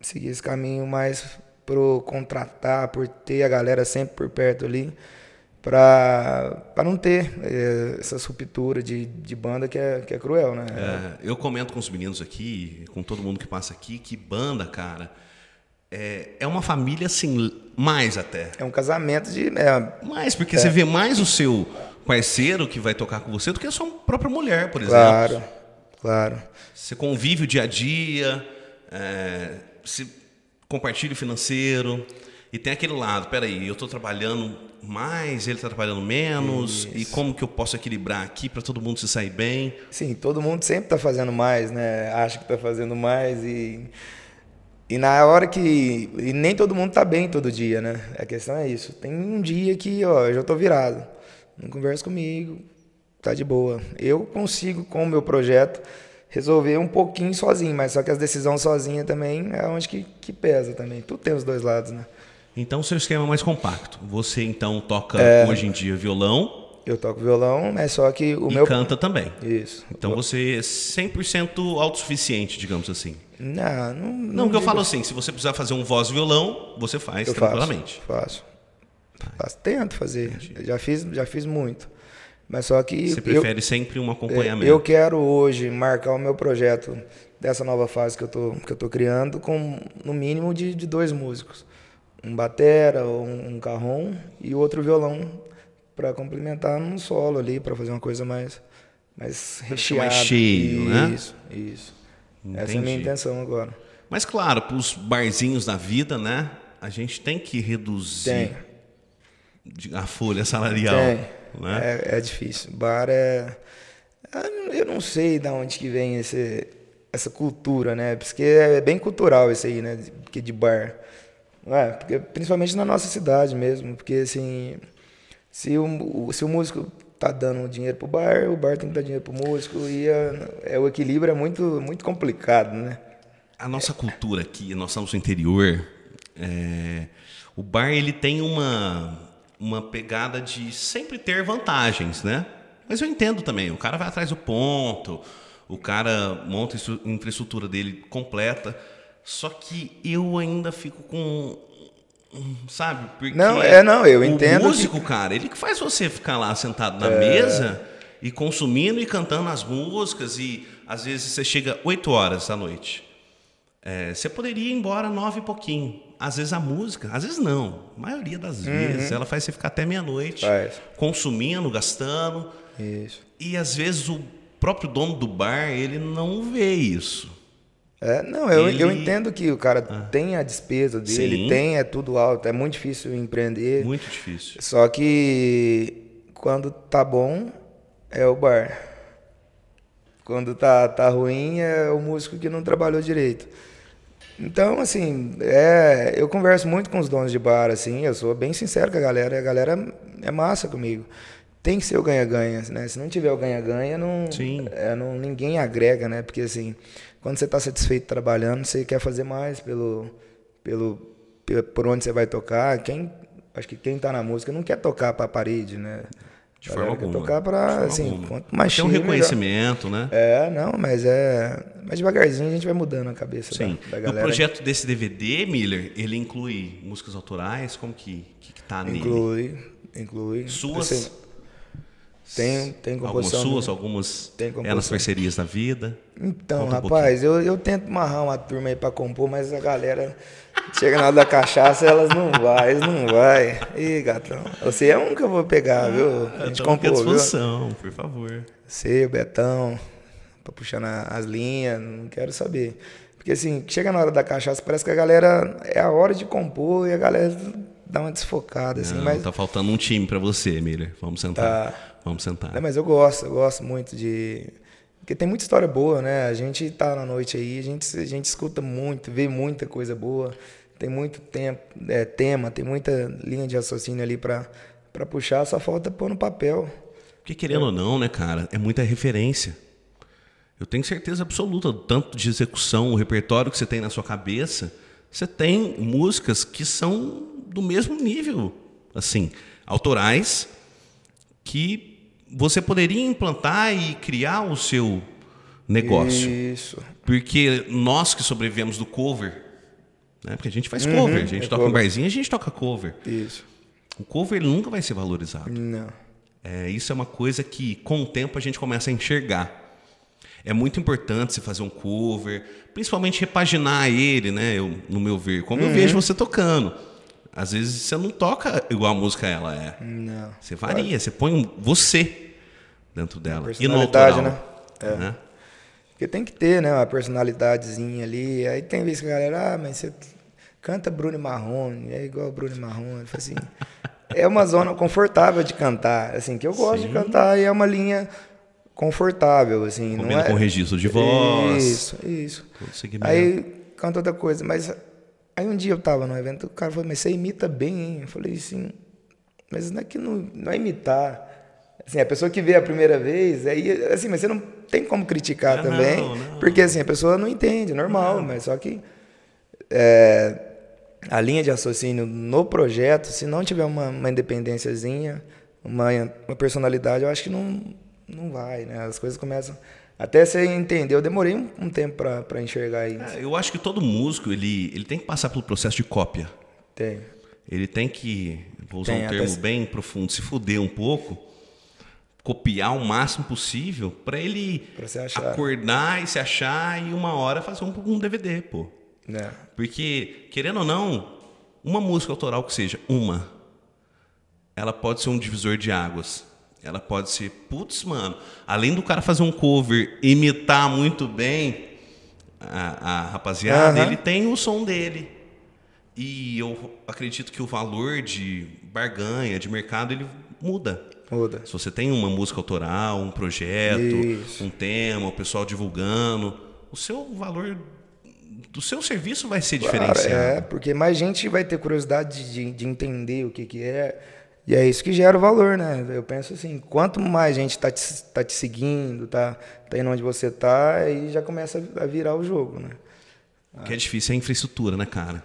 [0.00, 4.92] seguir esse caminho mais pro contratar, por ter a galera sempre por perto ali,
[5.62, 10.66] para não ter é, essa ruptura de, de banda que é, que é cruel, né?
[10.74, 14.66] É, eu comento com os meninos aqui, com todo mundo que passa aqui, que banda,
[14.66, 15.12] cara,
[15.90, 18.52] é, é uma família assim, mais até.
[18.58, 19.48] É um casamento de.
[19.48, 21.66] É, mais, porque você vê mais o seu
[22.06, 24.98] parceiro que vai tocar com você do que a sua própria mulher, por exemplo.
[24.98, 25.42] Claro,
[26.00, 26.42] claro.
[26.74, 28.46] Você convive o dia a dia.
[28.90, 30.20] É, se
[30.68, 32.06] compartilho financeiro.
[32.52, 36.90] E tem aquele lado, peraí, eu estou trabalhando mais, ele está trabalhando menos, Isso.
[36.94, 39.74] e como que eu posso equilibrar aqui para todo mundo se sair bem?
[39.90, 42.12] Sim, todo mundo sempre está fazendo mais, né?
[42.12, 43.88] Acha que está fazendo mais e
[44.90, 48.00] e na hora que e nem todo mundo está bem todo dia, né?
[48.18, 48.92] A questão é isso.
[48.92, 51.06] Tem um dia que, ó, eu já estou virado,
[51.56, 52.58] não conversa comigo,
[53.22, 53.80] tá de boa.
[53.96, 55.80] Eu consigo, com o meu projeto,
[56.28, 60.32] resolver um pouquinho sozinho, mas só que as decisões sozinha também é onde que, que
[60.32, 61.00] pesa também.
[61.02, 62.04] Tudo tem os dois lados, né?
[62.56, 64.00] Então, seu esquema é mais compacto.
[64.08, 66.68] Você, então, toca é, hoje em dia violão.
[66.84, 68.66] Eu toco violão, mas só que o e meu...
[68.66, 69.32] canta também.
[69.40, 69.86] Isso.
[69.88, 73.14] Então, você é 100% autossuficiente, digamos assim.
[73.40, 74.12] Não, não...
[74.12, 77.34] Não, porque eu falo assim, se você precisar fazer um voz violão, você faz eu
[77.34, 78.02] tranquilamente.
[78.06, 78.44] Faço,
[79.18, 79.34] faço.
[79.38, 79.58] faço.
[79.58, 80.36] Tento fazer.
[80.60, 81.88] Já fiz, já fiz muito.
[82.46, 83.08] Mas só que.
[83.08, 84.66] Você prefere eu, sempre um acompanhamento?
[84.66, 86.98] Eu quero hoje marcar o meu projeto
[87.40, 90.86] dessa nova fase que eu tô, que eu tô criando com no mínimo de, de
[90.86, 91.64] dois músicos.
[92.22, 95.30] Um batera, um, um carrom e outro violão
[95.96, 98.60] para complementar num solo ali, para fazer uma coisa mais,
[99.16, 100.10] mais recheada.
[100.10, 101.12] Mais cheio, né?
[101.14, 101.99] Isso, isso.
[102.44, 102.62] Entendi.
[102.62, 103.76] Essa é a minha intenção agora.
[104.08, 106.50] Mas claro, para os barzinhos da vida, né?
[106.80, 108.56] A gente tem que reduzir
[109.74, 109.94] tem.
[109.94, 110.96] a folha salarial.
[110.96, 111.60] Tem.
[111.60, 112.00] Né?
[112.04, 112.72] É, é difícil.
[112.72, 113.56] Bar é.
[114.72, 116.66] Eu não sei de onde que vem esse,
[117.12, 118.16] essa cultura, né?
[118.16, 119.98] Porque é bem cultural isso aí, né?
[120.30, 120.94] Que de bar.
[121.66, 123.96] É, porque, principalmente na nossa cidade mesmo.
[123.96, 124.76] Porque assim,
[125.50, 129.02] se o, se o músico tá dando dinheiro pro bar, o bar tem que dar
[129.02, 129.78] dinheiro pro músico.
[129.80, 132.98] E é, o equilíbrio é muito, muito complicado, né?
[133.58, 135.86] A nossa cultura aqui, nós no interior.
[136.34, 137.06] É,
[137.54, 139.28] o bar ele tem uma
[139.60, 142.46] uma pegada de sempre ter vantagens, né?
[142.88, 145.20] Mas eu entendo também, o cara vai atrás do ponto,
[145.68, 148.74] o cara monta a infraestrutura dele completa,
[149.22, 151.58] só que eu ainda fico com
[152.68, 153.08] sabe?
[153.18, 154.62] Porque não, é não, eu entendo.
[154.62, 155.06] O músico, que...
[155.06, 157.18] cara, ele que faz você ficar lá sentado na é...
[157.18, 157.80] mesa
[158.22, 163.04] e consumindo e cantando as músicas e às vezes você chega 8 horas da noite.
[163.82, 167.80] É, você poderia ir embora nove e pouquinho às vezes a música, às vezes não,
[167.96, 168.64] a maioria das uhum.
[168.64, 170.44] vezes ela faz você ficar até meia-noite,
[170.98, 172.52] consumindo, gastando.
[172.78, 173.22] Isso.
[173.40, 174.20] E às vezes o
[174.60, 177.30] próprio dono do bar, ele não vê isso.
[178.00, 178.82] É, não, eu, ele...
[178.82, 180.00] eu entendo que o cara ah.
[180.10, 181.48] tem a despesa dele, Sim.
[181.48, 183.84] tem, é tudo alto, é muito difícil empreender.
[183.84, 184.56] Muito difícil.
[184.60, 187.50] Só que quando tá bom,
[188.10, 188.80] é o bar.
[190.24, 193.46] Quando tá, tá ruim, é o músico que não trabalhou direito.
[194.38, 198.54] Então, assim, é, eu converso muito com os donos de bar, assim, eu sou bem
[198.54, 201.04] sincero com a galera, a galera é massa comigo.
[201.62, 202.88] Tem que ser o ganha-ganha, né?
[202.88, 204.24] Se não tiver o ganha-ganha, não,
[204.72, 206.22] é, não, ninguém agrega, né?
[206.22, 206.74] Porque, assim,
[207.20, 210.10] quando você está satisfeito trabalhando, você quer fazer mais pelo,
[210.62, 210.96] pelo,
[211.74, 212.78] por onde você vai tocar.
[212.82, 213.12] Quem,
[213.54, 216.04] acho que quem está na música não quer tocar para a parede, né?
[216.60, 217.12] De forma alguma.
[217.12, 218.28] tocar para, assim, alguma.
[218.28, 220.08] quanto mais Tem um reconhecimento, melhor.
[220.10, 220.46] né?
[220.46, 221.58] É, não, mas é...
[221.86, 223.78] Mas devagarzinho a gente vai mudando a cabeça Sim.
[223.84, 224.20] Da, da galera.
[224.20, 227.76] O projeto desse DVD, Miller, ele inclui músicas autorais?
[227.76, 228.98] Como que, que, que tá nele?
[228.98, 229.58] Inclui,
[229.96, 230.48] inclui.
[230.48, 230.92] Suas?
[230.92, 231.10] Assim,
[232.34, 233.40] tem, tem composição.
[233.40, 235.98] Algumas suas, algumas tem nas parcerias da vida?
[236.20, 239.58] Então, Conta rapaz, um eu, eu tento amarrar uma turma aí para compor, mas a
[239.58, 240.16] galera
[240.78, 243.60] chega na hora da cachaça, elas não vai, eles não vai.
[243.76, 246.28] Ih, gatão, você é um que eu vou pegar, ah, viu?
[246.40, 247.76] A gente compor, disposição, viu?
[247.76, 248.44] por favor.
[248.66, 249.78] Você, o Betão,
[250.44, 252.78] pra puxar as linhas, não quero saber.
[253.16, 256.24] Porque assim, chega na hora da cachaça, parece que a galera é a hora de
[256.24, 257.36] compor e a galera
[257.84, 259.20] dá uma desfocada, assim, não, mas...
[259.20, 260.94] tá faltando um time para você, Miller.
[261.00, 261.72] Vamos sentar.
[261.72, 261.89] Tá.
[262.04, 262.52] Vamos sentar.
[262.52, 264.46] Não, mas eu gosto, eu gosto muito de.
[265.00, 266.26] Porque tem muita história boa, né?
[266.26, 269.94] A gente tá na noite aí, a gente, a gente escuta muito, vê muita coisa
[269.94, 270.32] boa,
[270.78, 274.46] tem muito tempo, é, tema, tem muita linha de raciocínio ali para
[275.10, 276.70] puxar, só falta pôr no papel.
[277.18, 277.66] Porque querendo é.
[277.66, 279.56] ou não, né, cara, é muita referência.
[280.58, 284.72] Eu tenho certeza absoluta, tanto de execução, o repertório que você tem na sua cabeça,
[285.10, 288.52] você tem músicas que são do mesmo nível,
[288.94, 289.30] assim,
[289.66, 290.48] autorais,
[291.44, 291.98] que
[292.30, 295.02] você poderia implantar e criar o seu
[295.66, 296.30] negócio.
[296.30, 296.78] Isso.
[297.04, 299.42] Porque nós que sobrevivemos do cover,
[300.24, 300.36] né?
[300.36, 301.68] porque a gente faz cover, uhum, a gente é toca cover.
[301.68, 302.94] um barzinho, a gente toca cover.
[303.06, 303.44] Isso.
[303.98, 305.50] O cover nunca vai ser valorizado.
[305.50, 305.88] Não.
[306.42, 309.58] É, isso é uma coisa que, com o tempo, a gente começa a enxergar.
[310.44, 314.54] É muito importante você fazer um cover, principalmente repaginar ele, né?
[314.58, 315.68] Eu, no meu ver, como uhum.
[315.68, 316.72] eu vejo você tocando.
[317.34, 319.76] Às vezes você não toca igual a música ela é.
[319.80, 320.30] Não.
[320.40, 322.32] Você varia, você põe um, você
[322.94, 323.50] dentro dela.
[323.58, 324.38] E no autoral, né?
[324.80, 324.96] É.
[324.96, 325.14] né?
[325.92, 326.72] Porque tem que ter, né?
[326.72, 328.48] Uma personalidadezinha ali.
[328.48, 329.92] Aí tem vezes que a galera, ah, mas você
[330.60, 333.04] canta Bruno Marrone, é igual Bruno Marrone.
[333.12, 333.34] Assim,
[334.08, 336.88] é uma zona confortável de cantar, assim, que eu gosto Sim.
[336.88, 338.08] de cantar e é uma linha
[338.74, 339.96] confortável, assim.
[339.96, 340.28] Combina não é...
[340.28, 341.62] com registro de voz.
[341.62, 342.46] Isso, isso.
[343.02, 343.44] Aí
[343.76, 344.74] canta outra coisa, mas
[345.40, 347.98] Aí um dia eu tava no evento, o cara falou, mas você imita bem, hein?
[348.02, 348.70] Eu falei assim,
[349.50, 351.26] mas não é que não, não é imitar.
[351.86, 355.06] Assim, a pessoa que vê a primeira vez, aí, assim, mas você não tem como
[355.06, 356.38] criticar Ah, também, não, não.
[356.40, 358.82] porque assim, a pessoa não entende, normal, mas só que
[359.70, 360.38] é,
[361.08, 365.24] a linha de raciocínio no projeto, se não tiver uma, uma independênciazinha,
[365.64, 365.88] uma,
[366.28, 367.62] uma personalidade, eu acho que não,
[368.06, 368.78] não vai, né?
[368.80, 369.56] As coisas começam...
[370.00, 373.18] Até você entender, eu demorei um, um tempo para enxergar isso.
[373.18, 376.26] É, eu acho que todo músico ele, ele tem que passar pelo processo de cópia.
[376.74, 377.00] Tem.
[377.46, 381.18] Ele tem que, vou usar Tem, um termo se- bem profundo, se fuder um pouco,
[382.22, 384.66] copiar o máximo possível para ele
[385.16, 388.68] acordar e se achar e uma hora fazer um, um DVD, pô.
[389.06, 389.30] Né?
[389.54, 391.18] Porque, querendo ou não,
[391.62, 393.28] uma música autoral que seja uma,
[394.56, 396.24] ela pode ser um divisor de águas.
[396.62, 401.68] Ela pode ser, putz, mano, além do cara fazer um cover, imitar muito bem
[402.38, 403.86] a, a rapaziada, Aham.
[403.86, 405.08] ele tem o som dele.
[405.96, 410.06] E eu acredito que o valor de barganha, de mercado, ele
[410.40, 410.82] muda.
[411.10, 411.42] Muda.
[411.44, 414.44] Se você tem uma música autoral, um projeto, Isso.
[414.44, 416.38] um tema, o pessoal divulgando,
[416.70, 417.56] o seu valor
[418.50, 420.14] do seu serviço vai ser Claro, diferenciado.
[420.38, 423.98] é, porque mais gente vai ter curiosidade de, de entender o que, que é.
[424.46, 425.86] E é isso que gera o valor, né?
[425.90, 429.36] Eu penso assim, quanto mais gente tá te, tá te seguindo, tá,
[429.68, 432.70] tá indo onde você tá, aí já começa a virar o jogo, né?
[433.54, 435.22] O que é difícil é a infraestrutura, né, cara?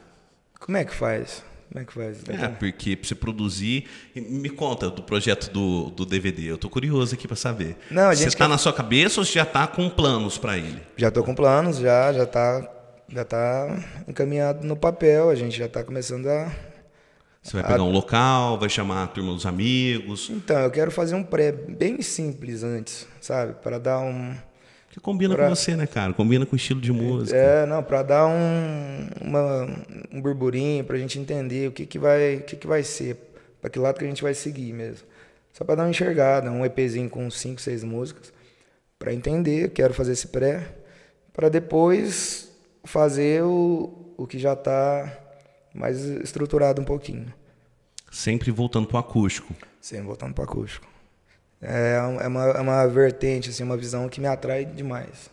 [0.60, 1.44] Como é que faz?
[1.72, 2.18] Como é que faz?
[2.30, 3.86] É, porque pra você produzir.
[4.16, 6.44] Me conta do projeto do, do DVD.
[6.52, 7.76] Eu tô curioso aqui pra saber.
[7.90, 10.38] Não, a você gente tá quer- na sua cabeça ou você já tá com planos
[10.38, 10.82] pra ele?
[10.98, 12.68] Já tô com planos, já, já tá,
[13.10, 16.52] já tá encaminhado no papel, a gente já tá começando a...
[17.46, 20.32] Você vai pegar um local, vai chamar a turma dos amigos.
[20.32, 23.54] Então, eu quero fazer um pré bem simples antes, sabe?
[23.62, 24.36] Para dar um...
[24.90, 26.12] Que combina Pra- com você, né, cara?
[26.12, 27.38] Combina com o estilo de música.
[27.38, 29.68] É, não, para dar um, uma,
[30.12, 33.16] um burburinho, para a gente entender o que, que, vai, o que, que vai ser,
[33.62, 35.06] para que lado que a gente vai seguir mesmo.
[35.54, 38.34] Só para dar uma enxergada, um EPzinho com cinco, seis músicas,
[38.98, 40.68] para entender, eu quero fazer esse pré,
[41.32, 42.50] para depois
[42.86, 45.25] fazer o, o que já está
[45.76, 47.32] mais estruturado um pouquinho,
[48.12, 49.54] Sempre voltando pro acústico.
[49.82, 50.88] sempre voltando para acústico.
[51.62, 55.30] É, é, uma, é uma vertente, assim, uma visão que me atrai demais.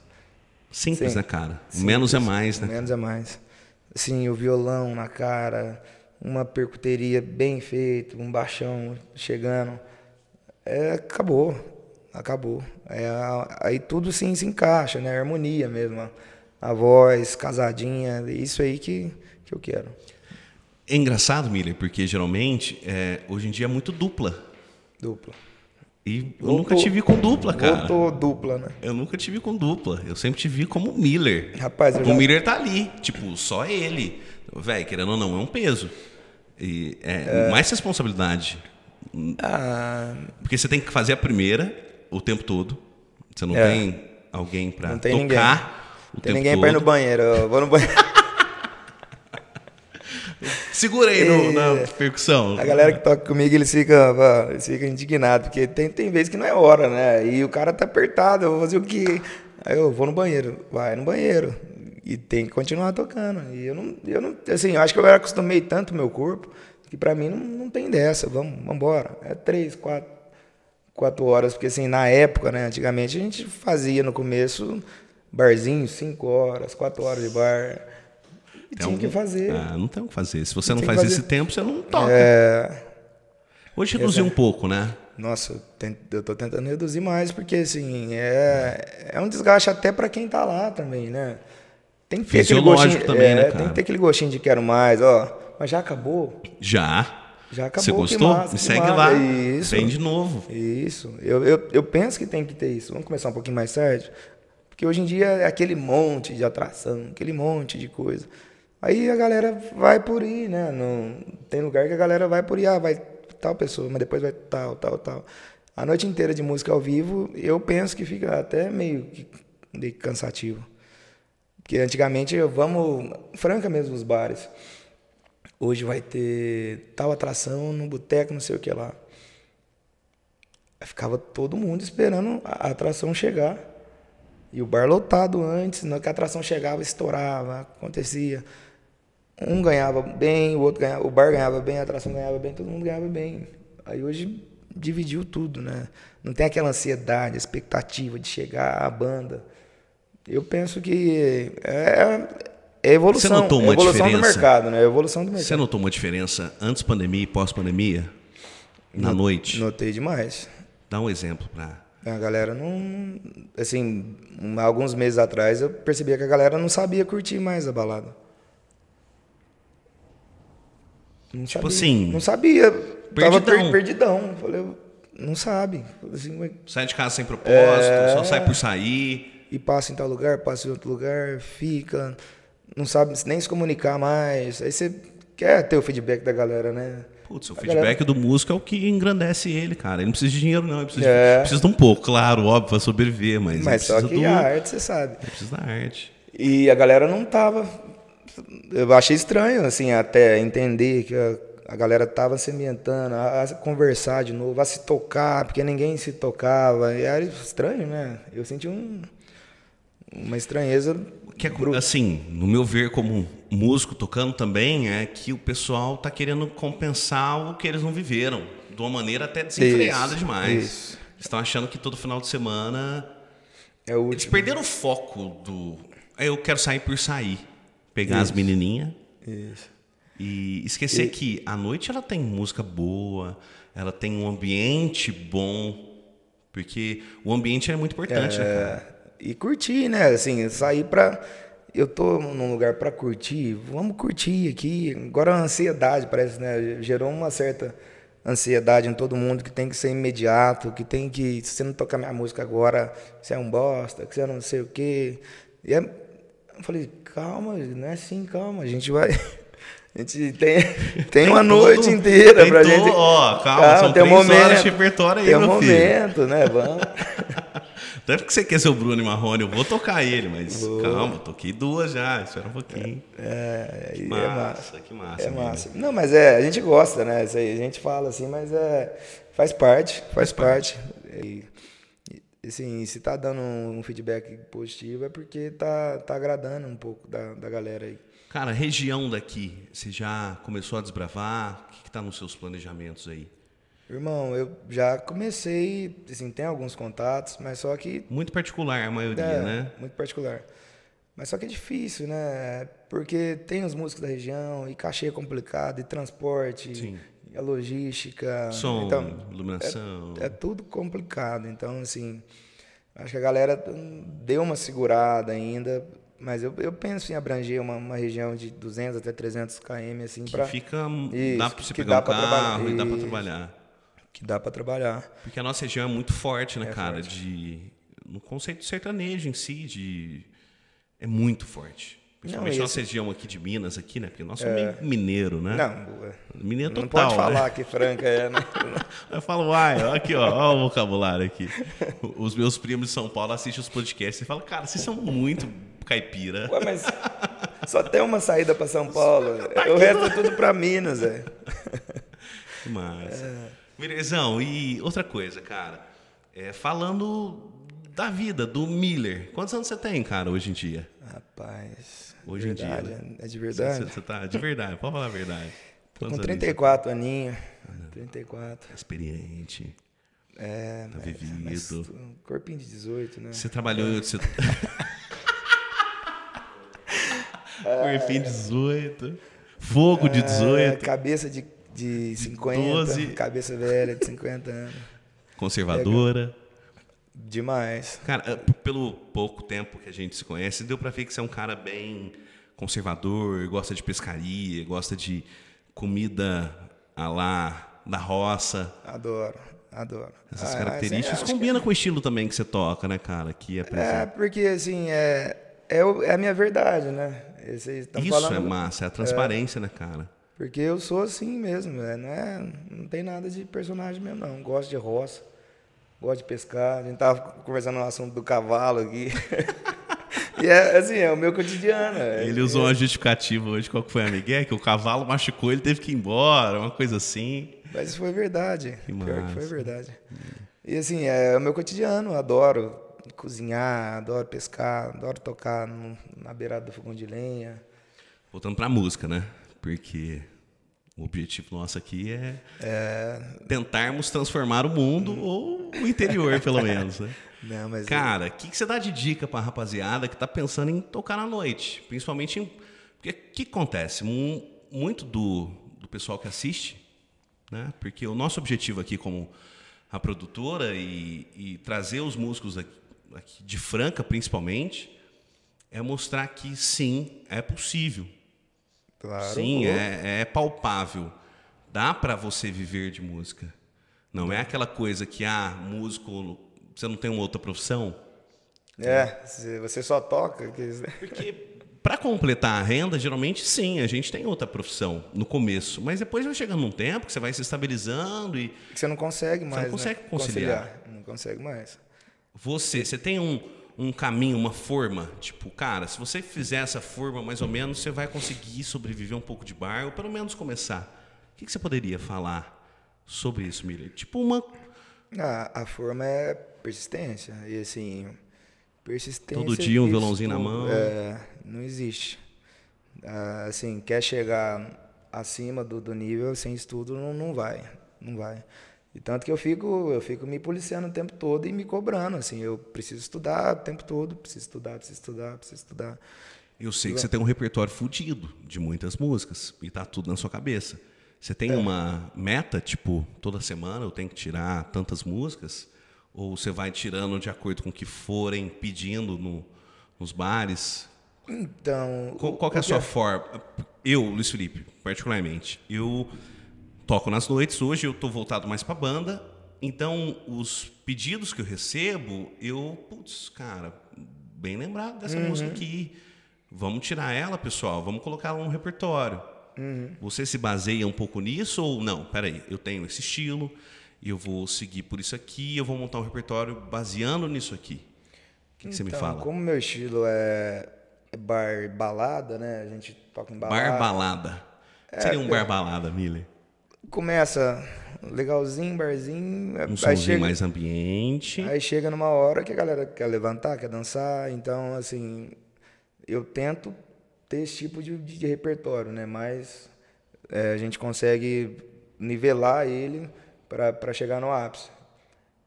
[0.70, 1.18] Simples, Sim.
[1.18, 1.60] né, cara?
[1.68, 1.82] Simples.
[1.82, 2.66] Menos é mais, né?
[2.66, 3.38] Menos é mais.
[3.94, 5.82] Assim, o violão na cara,
[6.20, 9.78] uma percuteria bem feita, um baixão chegando.
[10.64, 11.54] É, acabou.
[12.12, 12.64] Acabou.
[12.88, 13.06] É,
[13.60, 15.14] aí tudo sim se encaixa, né?
[15.14, 16.00] A harmonia mesmo.
[16.00, 16.10] A,
[16.60, 19.12] a voz, casadinha, isso aí que,
[19.44, 19.88] que eu quero.
[20.88, 24.34] É engraçado, Miller, porque geralmente, é, hoje em dia é muito dupla.
[25.00, 25.32] Dupla.
[26.04, 26.56] E eu Voltou.
[26.58, 27.76] nunca te vi com dupla, cara.
[27.86, 28.68] Voltou dupla, né?
[28.82, 30.02] Eu nunca te vi com dupla.
[30.04, 31.52] Eu sempre te vi como Miller.
[31.58, 32.90] Rapaz, eu o já- Miller tá ali.
[33.00, 34.20] Tipo, só ele.
[34.54, 35.88] Véi, querendo ou não, é um peso.
[36.60, 38.58] E é, mais responsabilidade.
[39.42, 41.72] Ah, Porque você tem que fazer a primeira
[42.10, 42.76] o tempo todo.
[43.34, 43.68] Você não É.
[43.72, 46.60] tem alguém pra Não tem tocar o tem tempo ninguém todo.
[46.60, 47.22] pra ir no banheiro.
[47.22, 47.92] Eu vou no banheiro.
[50.72, 52.58] Segura aí no- na percussão.
[52.58, 54.16] A galera que toca comigo, eles ficam,
[54.50, 57.26] eles ficam indignados, porque tem, tem vezes que não é hora, né?
[57.26, 59.20] E o cara tá apertado, eu vou fazer o quê?
[59.64, 61.54] Aí eu vou no banheiro, vai no banheiro.
[62.04, 63.54] E tem que continuar tocando.
[63.54, 66.50] E eu não, eu não assim, eu acho que eu acostumei tanto o meu corpo,
[66.90, 69.10] que pra mim não, não tem dessa, vamos, vamos embora.
[69.24, 70.10] É três, quatro,
[70.94, 74.82] quatro horas, porque assim, na época, né, antigamente a gente fazia no começo
[75.30, 77.78] barzinho, cinco horas, quatro horas de bar.
[78.72, 79.50] E Tem tinha que algum- fazer.
[79.52, 80.44] Ah, não tem o que fazer.
[80.46, 82.10] Se você não Tem que faz esse tempo, você não toca.
[82.10, 82.82] É,
[83.76, 84.94] Hoje reduziu um pouco, né?
[85.16, 85.62] Nossa,
[86.10, 90.44] eu, tô tentando reduzir mais, porque assim, é, é um desgaste até para quem tá
[90.44, 91.36] lá também, né?
[92.08, 94.62] Tem que ter aquele gostinho, também, é, né, Tem que ter aquele gostinho de quero
[94.62, 95.38] mais, ó.
[95.60, 96.40] Mas já acabou?
[96.60, 97.06] Já.
[97.50, 97.84] Já acabou.
[97.84, 98.28] Você que gostou?
[98.28, 98.94] massa, Me que segue massa.
[98.94, 99.12] lá.
[99.12, 99.70] Isso.
[99.76, 100.50] Vem de novo.
[100.50, 101.14] Isso.
[101.20, 102.92] Eu, eu, eu penso que tem que ter isso.
[102.92, 104.10] Vamos começar um pouquinho mais tarde?
[104.68, 108.26] Porque hoje em dia é aquele monte de atração, aquele monte de coisa.
[108.82, 110.72] Aí a galera vai por ir, né?
[110.72, 112.96] Não, tem lugar que a galera vai por ir, ah, vai
[113.40, 115.24] tal pessoa, mas depois vai tal, tal, tal.
[115.76, 119.26] A noite inteira de música ao vivo, eu penso que fica até meio, que-
[119.92, 120.66] cansativo.
[121.62, 124.48] Porque antigamente, eu- vamos, franca mesmo, os bares.
[125.58, 128.94] Hoje vai ter tal atração no boteco, não sei o que lá.
[130.80, 133.56] Ficava todo mundo esperando a atração chegar.
[134.52, 138.44] E o bar lotado antes, na hora que a atração chegava, estourava, acontecia.
[139.40, 142.68] Um ganhava bem, o outro ganhava, o bar ganhava bem, a atração ganhava bem, todo
[142.68, 143.48] mundo ganhava bem.
[143.84, 145.88] Aí hoje dividiu tudo, né?
[146.22, 149.42] Não tem aquela ansiedade, expectativa de chegar a banda.
[150.28, 152.26] Eu penso que é,
[152.82, 154.28] é evolução, Você notou é uma evolução do diferença?
[154.38, 154.80] mercado, né?
[154.80, 155.46] É evolução do mercado.
[155.48, 158.08] Você notou uma diferença antes pandemia e pós pandemia?
[158.94, 159.58] Na Not- noite?
[159.58, 160.48] Notei demais.
[160.88, 163.18] Dá um exemplo para a galera não.
[163.58, 164.14] Assim,
[164.58, 168.14] alguns meses atrás eu percebia que a galera não sabia curtir mais a balada.
[171.32, 172.12] Não tipo sabia, assim.
[172.12, 172.70] Não sabia.
[172.70, 173.40] Perdidão.
[173.40, 174.34] Tava per perdidão.
[174.40, 174.66] Falei,
[175.18, 175.84] não sabe.
[176.12, 178.14] Assim, sai de casa sem propósito, é...
[178.14, 179.46] só sai por sair.
[179.50, 182.16] E passa em tal lugar, passa em outro lugar, fica.
[182.74, 184.62] Não sabe nem se comunicar mais.
[184.62, 184.94] Aí você
[185.36, 187.04] quer ter o feedback da galera, né?
[187.28, 188.04] Putz, o a feedback galera...
[188.04, 189.96] do músico é o que engrandece ele, cara.
[189.96, 190.78] Ele não precisa de dinheiro, não.
[190.78, 191.34] Ele precisa, é.
[191.34, 193.62] de, precisa de um pouco, claro, óbvio, para sobreviver, mas.
[193.62, 194.26] Mas só que do...
[194.26, 195.16] a arte, você sabe.
[195.20, 196.12] Ele precisa da arte.
[196.38, 197.68] E a galera não tava.
[198.72, 203.54] Eu achei estranho, assim, até entender que a, a galera tava se ambientando, a, a,
[203.54, 206.94] conversar de novo, a se tocar, porque ninguém se tocava.
[206.94, 208.18] E era estranho, né?
[208.32, 209.02] Eu senti um,
[210.12, 210.96] uma estranheza
[211.36, 216.10] que é, assim, no meu ver como músico tocando também, é que o pessoal está
[216.10, 220.64] querendo compensar o que eles não viveram, de uma maneira até desenfreada isso, demais.
[220.64, 220.98] Isso.
[221.18, 223.08] Estão achando que todo final de semana
[223.86, 225.78] é o eles perderam o foco do
[226.18, 227.38] eu quero sair por sair,
[227.94, 228.24] pegar isso.
[228.24, 228.90] as menininhas.
[230.18, 231.08] E esquecer e...
[231.08, 233.38] que a noite ela tem música boa,
[233.74, 236.02] ela tem um ambiente bom,
[236.52, 238.44] porque o ambiente é muito importante, é...
[238.44, 238.92] né, cara?
[239.22, 240.06] e curtir, né?
[240.06, 241.20] Assim, sair para
[241.74, 244.94] eu tô num lugar para curtir, vamos curtir aqui.
[244.94, 246.82] Agora a ansiedade parece, né?
[246.82, 247.74] Gerou uma certa
[248.24, 251.72] ansiedade em todo mundo que tem que ser imediato, que tem que se você não
[251.72, 255.20] tocar minha música agora, você é um bosta, que você não sei o quê.
[255.64, 259.10] E é, eu falei, calma, não é assim, calma, a gente vai
[259.94, 262.88] A gente tem, tem, tem uma noite inteira pra gente.
[262.88, 266.14] Ó, calma, calma, são tem três um momento, horas de repertório aí, Tem um momento,
[266.14, 266.26] filho.
[266.28, 266.46] né?
[266.46, 266.82] Vamos.
[268.02, 270.82] Até porque você quer ser o Bruno Marrone, eu vou tocar ele, mas Boa.
[270.82, 273.02] calma, toquei duas já, espera um pouquinho.
[273.18, 275.22] É, que massa, é massa, que massa.
[275.22, 275.70] É massa.
[275.74, 277.22] Não, mas é, a gente gosta, né?
[277.24, 278.98] Isso aí, a gente fala assim, mas é,
[279.36, 280.74] faz parte, faz, faz parte.
[280.74, 281.26] parte.
[281.26, 281.44] E,
[282.48, 287.34] assim, se tá dando um feedback positivo é porque tá, tá agradando um pouco da,
[287.34, 287.98] da galera aí.
[288.28, 291.68] Cara, região daqui, você já começou a desbravar?
[291.68, 293.28] O que está nos seus planejamentos aí?
[293.88, 298.04] Irmão, eu já comecei, assim, tem alguns contatos, mas só que...
[298.08, 299.72] Muito particular a maioria, é, né?
[299.78, 300.42] muito particular.
[301.14, 302.64] Mas só que é difícil, né?
[302.88, 306.98] Porque tem os músicos da região, e cachê é complicado, e transporte, Sim.
[307.36, 308.50] A logística...
[308.52, 310.14] Som, então, iluminação...
[310.20, 312.22] É, é tudo complicado, então, assim...
[312.94, 313.56] Acho que a galera
[314.22, 315.86] deu uma segurada ainda,
[316.18, 320.24] mas eu, eu penso em abranger uma, uma região de 200 até 300 km, assim,
[320.26, 320.44] para...
[320.46, 320.86] fica...
[321.12, 323.62] Isso, dá para você pegar um carro e dá para trabalhar
[324.12, 325.00] que dá para trabalhar.
[325.22, 327.02] Porque a nossa região é muito forte, né, é cara?
[327.02, 327.18] Forte.
[327.18, 327.72] De
[328.06, 330.26] no conceito sertanejo em si, de
[331.00, 332.01] é muito forte.
[332.22, 334.06] Principalmente não, nossa região aqui de Minas, aqui, né?
[334.06, 334.76] Porque nós somos é...
[334.80, 335.56] mineiro, né?
[335.56, 336.12] Não, é.
[336.34, 337.02] mineiro não total.
[337.02, 337.50] Não pode falar né?
[337.50, 338.38] que Franca é, né?
[339.10, 341.50] eu falo, uai, aqui, ó, ó, o vocabulário aqui.
[342.16, 345.48] Os meus primos de São Paulo assistem os podcasts e falam, cara, vocês são muito
[345.84, 346.48] caipira.
[346.52, 346.84] Ué, mas
[347.66, 349.48] só tem uma saída para São Paulo.
[349.48, 351.24] Tá o resto é tudo para Minas, é.
[352.66, 353.20] Mas.
[353.20, 353.48] É.
[353.76, 355.84] Mirezão, e outra coisa, cara.
[356.32, 357.50] É, falando
[357.96, 359.32] da vida, do Miller.
[359.34, 360.88] Quantos anos você tem, cara, hoje em dia?
[361.12, 362.11] Rapaz.
[362.26, 363.16] Hoje verdade, em dia.
[363.18, 363.84] É de verdade?
[363.84, 365.50] Você, você tá de verdade, pode falar a verdade.
[365.94, 367.36] Tô com 34 aninhos.
[367.68, 368.70] Ah, 34.
[368.70, 369.74] É experiente.
[370.36, 372.16] É, tá vivido.
[372.24, 373.32] Corpinho de 18, né?
[373.32, 374.18] Você trabalhou em outro
[377.62, 379.18] Corpinho de 18.
[379.58, 380.58] Fogo de 18.
[380.58, 383.06] É, cabeça de de 50, 12.
[383.08, 384.74] cabeça velha de 50 anos.
[385.36, 386.34] Conservadora.
[386.36, 386.41] É,
[387.14, 388.00] demais.
[388.04, 391.20] Cara, eh, pelo pouco tempo que a gente se conhece, deu para ver que você
[391.20, 392.12] é um cara bem
[392.56, 395.24] conservador, gosta de pescaria, gosta de
[395.74, 396.54] comida
[396.94, 398.72] a lá da roça.
[398.84, 399.38] Adoro,
[399.70, 400.12] adoro.
[400.32, 401.64] Essas ah, características combinam que...
[401.64, 403.32] com o estilo também que você toca, né, cara?
[403.32, 405.36] Que é, é porque assim, é,
[405.68, 407.22] é, é, a minha verdade, né?
[407.44, 407.70] Isso
[408.08, 408.36] falando...
[408.36, 409.62] é massa, é a transparência, é...
[409.62, 410.08] né, cara?
[410.36, 411.96] Porque eu sou assim mesmo, né?
[411.96, 414.42] não, é, não tem nada de personagem mesmo, não.
[414.42, 415.22] Gosto de roça,
[416.02, 416.78] gosto de pescar.
[416.78, 419.08] A gente tava conversando no assunto do cavalo aqui.
[420.42, 421.98] e é assim, é o meu cotidiano.
[421.98, 424.44] É, ele usou uma justificativa hoje, qual que foi a Miguel?
[424.44, 427.54] Que o cavalo machucou, ele teve que ir embora, uma coisa assim.
[427.72, 428.76] Mas foi verdade.
[428.84, 429.96] Que Pior que foi verdade.
[430.64, 432.78] E assim, é o meu cotidiano, adoro
[433.16, 437.62] cozinhar, adoro pescar, adoro tocar no, na beirada do fogão de lenha.
[438.30, 439.24] Voltando pra música, né?
[439.60, 440.22] Porque
[440.96, 443.38] o objetivo nosso aqui é, é...
[443.48, 447.14] tentarmos transformar o mundo ou o interior, pelo menos, né?
[447.42, 450.70] Não, Cara, o que, que você dá de dica para a rapaziada que está pensando
[450.70, 451.82] em tocar na noite?
[451.88, 452.50] Principalmente em...
[453.00, 454.04] Porque o que acontece?
[454.04, 455.50] muito do,
[455.80, 456.80] do pessoal que assiste,
[457.50, 457.74] né?
[457.80, 459.28] Porque o nosso objetivo aqui como
[459.90, 462.70] a produtora e, e trazer os músicos aqui,
[463.14, 464.90] aqui de Franca, principalmente,
[465.70, 468.06] é mostrar que sim, é possível.
[469.02, 469.34] Claro.
[469.34, 471.12] Sim, é, é palpável.
[471.72, 473.52] Dá para você viver de música.
[474.12, 476.38] Não é aquela coisa que, ah, músico,
[476.74, 477.96] você não tem uma outra profissão?
[478.78, 479.18] É,
[479.60, 480.52] você só toca.
[481.00, 481.32] Porque
[481.82, 486.24] para completar a renda, geralmente sim, a gente tem outra profissão no começo, mas depois
[486.24, 489.64] vai chegando um tempo que você vai se estabilizando e você não consegue mais, você
[489.64, 490.08] não consegue né?
[490.08, 490.58] conciliar.
[490.60, 490.94] conciliar.
[490.94, 491.78] Não consegue mais.
[492.34, 493.40] Você, você tem um,
[493.78, 497.90] um caminho, uma forma, tipo, cara, se você fizer essa forma mais ou menos, você
[497.90, 500.82] vai conseguir sobreviver um pouco de bar, ou pelo menos começar.
[501.34, 502.60] O que, que você poderia falar
[503.06, 503.90] sobre isso, Miller?
[503.90, 504.42] Tipo uma
[505.18, 508.08] a, a forma é persistência e assim
[508.84, 509.44] persistência.
[509.44, 510.68] Todo dia um violãozinho na mão.
[510.68, 512.18] É, não existe.
[513.04, 514.80] Ah, assim, quer chegar
[515.10, 517.62] acima do, do nível sem estudo, não, não vai.
[518.00, 518.42] Não vai.
[518.94, 522.16] E tanto que eu fico, eu fico me policiando o tempo todo e me cobrando,
[522.18, 525.98] assim, eu preciso estudar o tempo todo, preciso estudar, preciso estudar, preciso estudar.
[526.60, 530.16] Eu sei que você tem um repertório fudido de muitas músicas e tá tudo na
[530.16, 530.78] sua cabeça.
[531.18, 531.56] Você tem é.
[531.56, 535.68] uma meta, tipo, toda semana eu tenho que tirar tantas músicas?
[536.12, 539.44] Ou você vai tirando de acordo com o que forem pedindo no,
[539.98, 540.88] nos bares?
[541.28, 542.14] Então.
[542.18, 543.42] Qual, qual é a sua forma?
[543.84, 546.08] Eu, Luiz Felipe, particularmente, eu
[546.86, 547.60] toco nas noites.
[547.60, 549.22] Hoje eu estou voltado mais para banda.
[549.60, 555.28] Então, os pedidos que eu recebo, eu, putz, cara, bem lembrado dessa uhum.
[555.28, 555.96] música aqui.
[556.50, 559.22] Vamos tirar ela, pessoal, vamos colocar ela no repertório.
[559.56, 559.96] Uhum.
[560.00, 562.04] Você se baseia um pouco nisso ou não?
[562.04, 563.50] Peraí, eu tenho esse estilo,
[564.02, 567.74] eu vou seguir por isso aqui, eu vou montar um repertório baseando nisso aqui.
[567.74, 569.20] O que, que você me então, fala?
[569.20, 570.68] Como meu estilo é
[571.16, 572.62] bar balada, né?
[572.62, 573.70] A gente toca em balada.
[573.70, 574.42] Bar balada.
[574.90, 576.26] É, Seria um bar balada, Miller?
[576.92, 577.66] Começa
[578.02, 579.54] legalzinho, barzinho.
[579.64, 581.40] Um somzinho chega, mais ambiente.
[581.40, 584.30] Aí chega numa hora que a galera quer levantar, quer dançar.
[584.30, 585.30] Então, assim,
[586.06, 586.74] eu tento
[587.30, 589.06] ter esse tipo de, de, de repertório, né?
[589.06, 589.70] Mas
[590.30, 591.56] é, a gente consegue
[591.98, 593.08] nivelar ele
[593.48, 594.68] para chegar no ápice.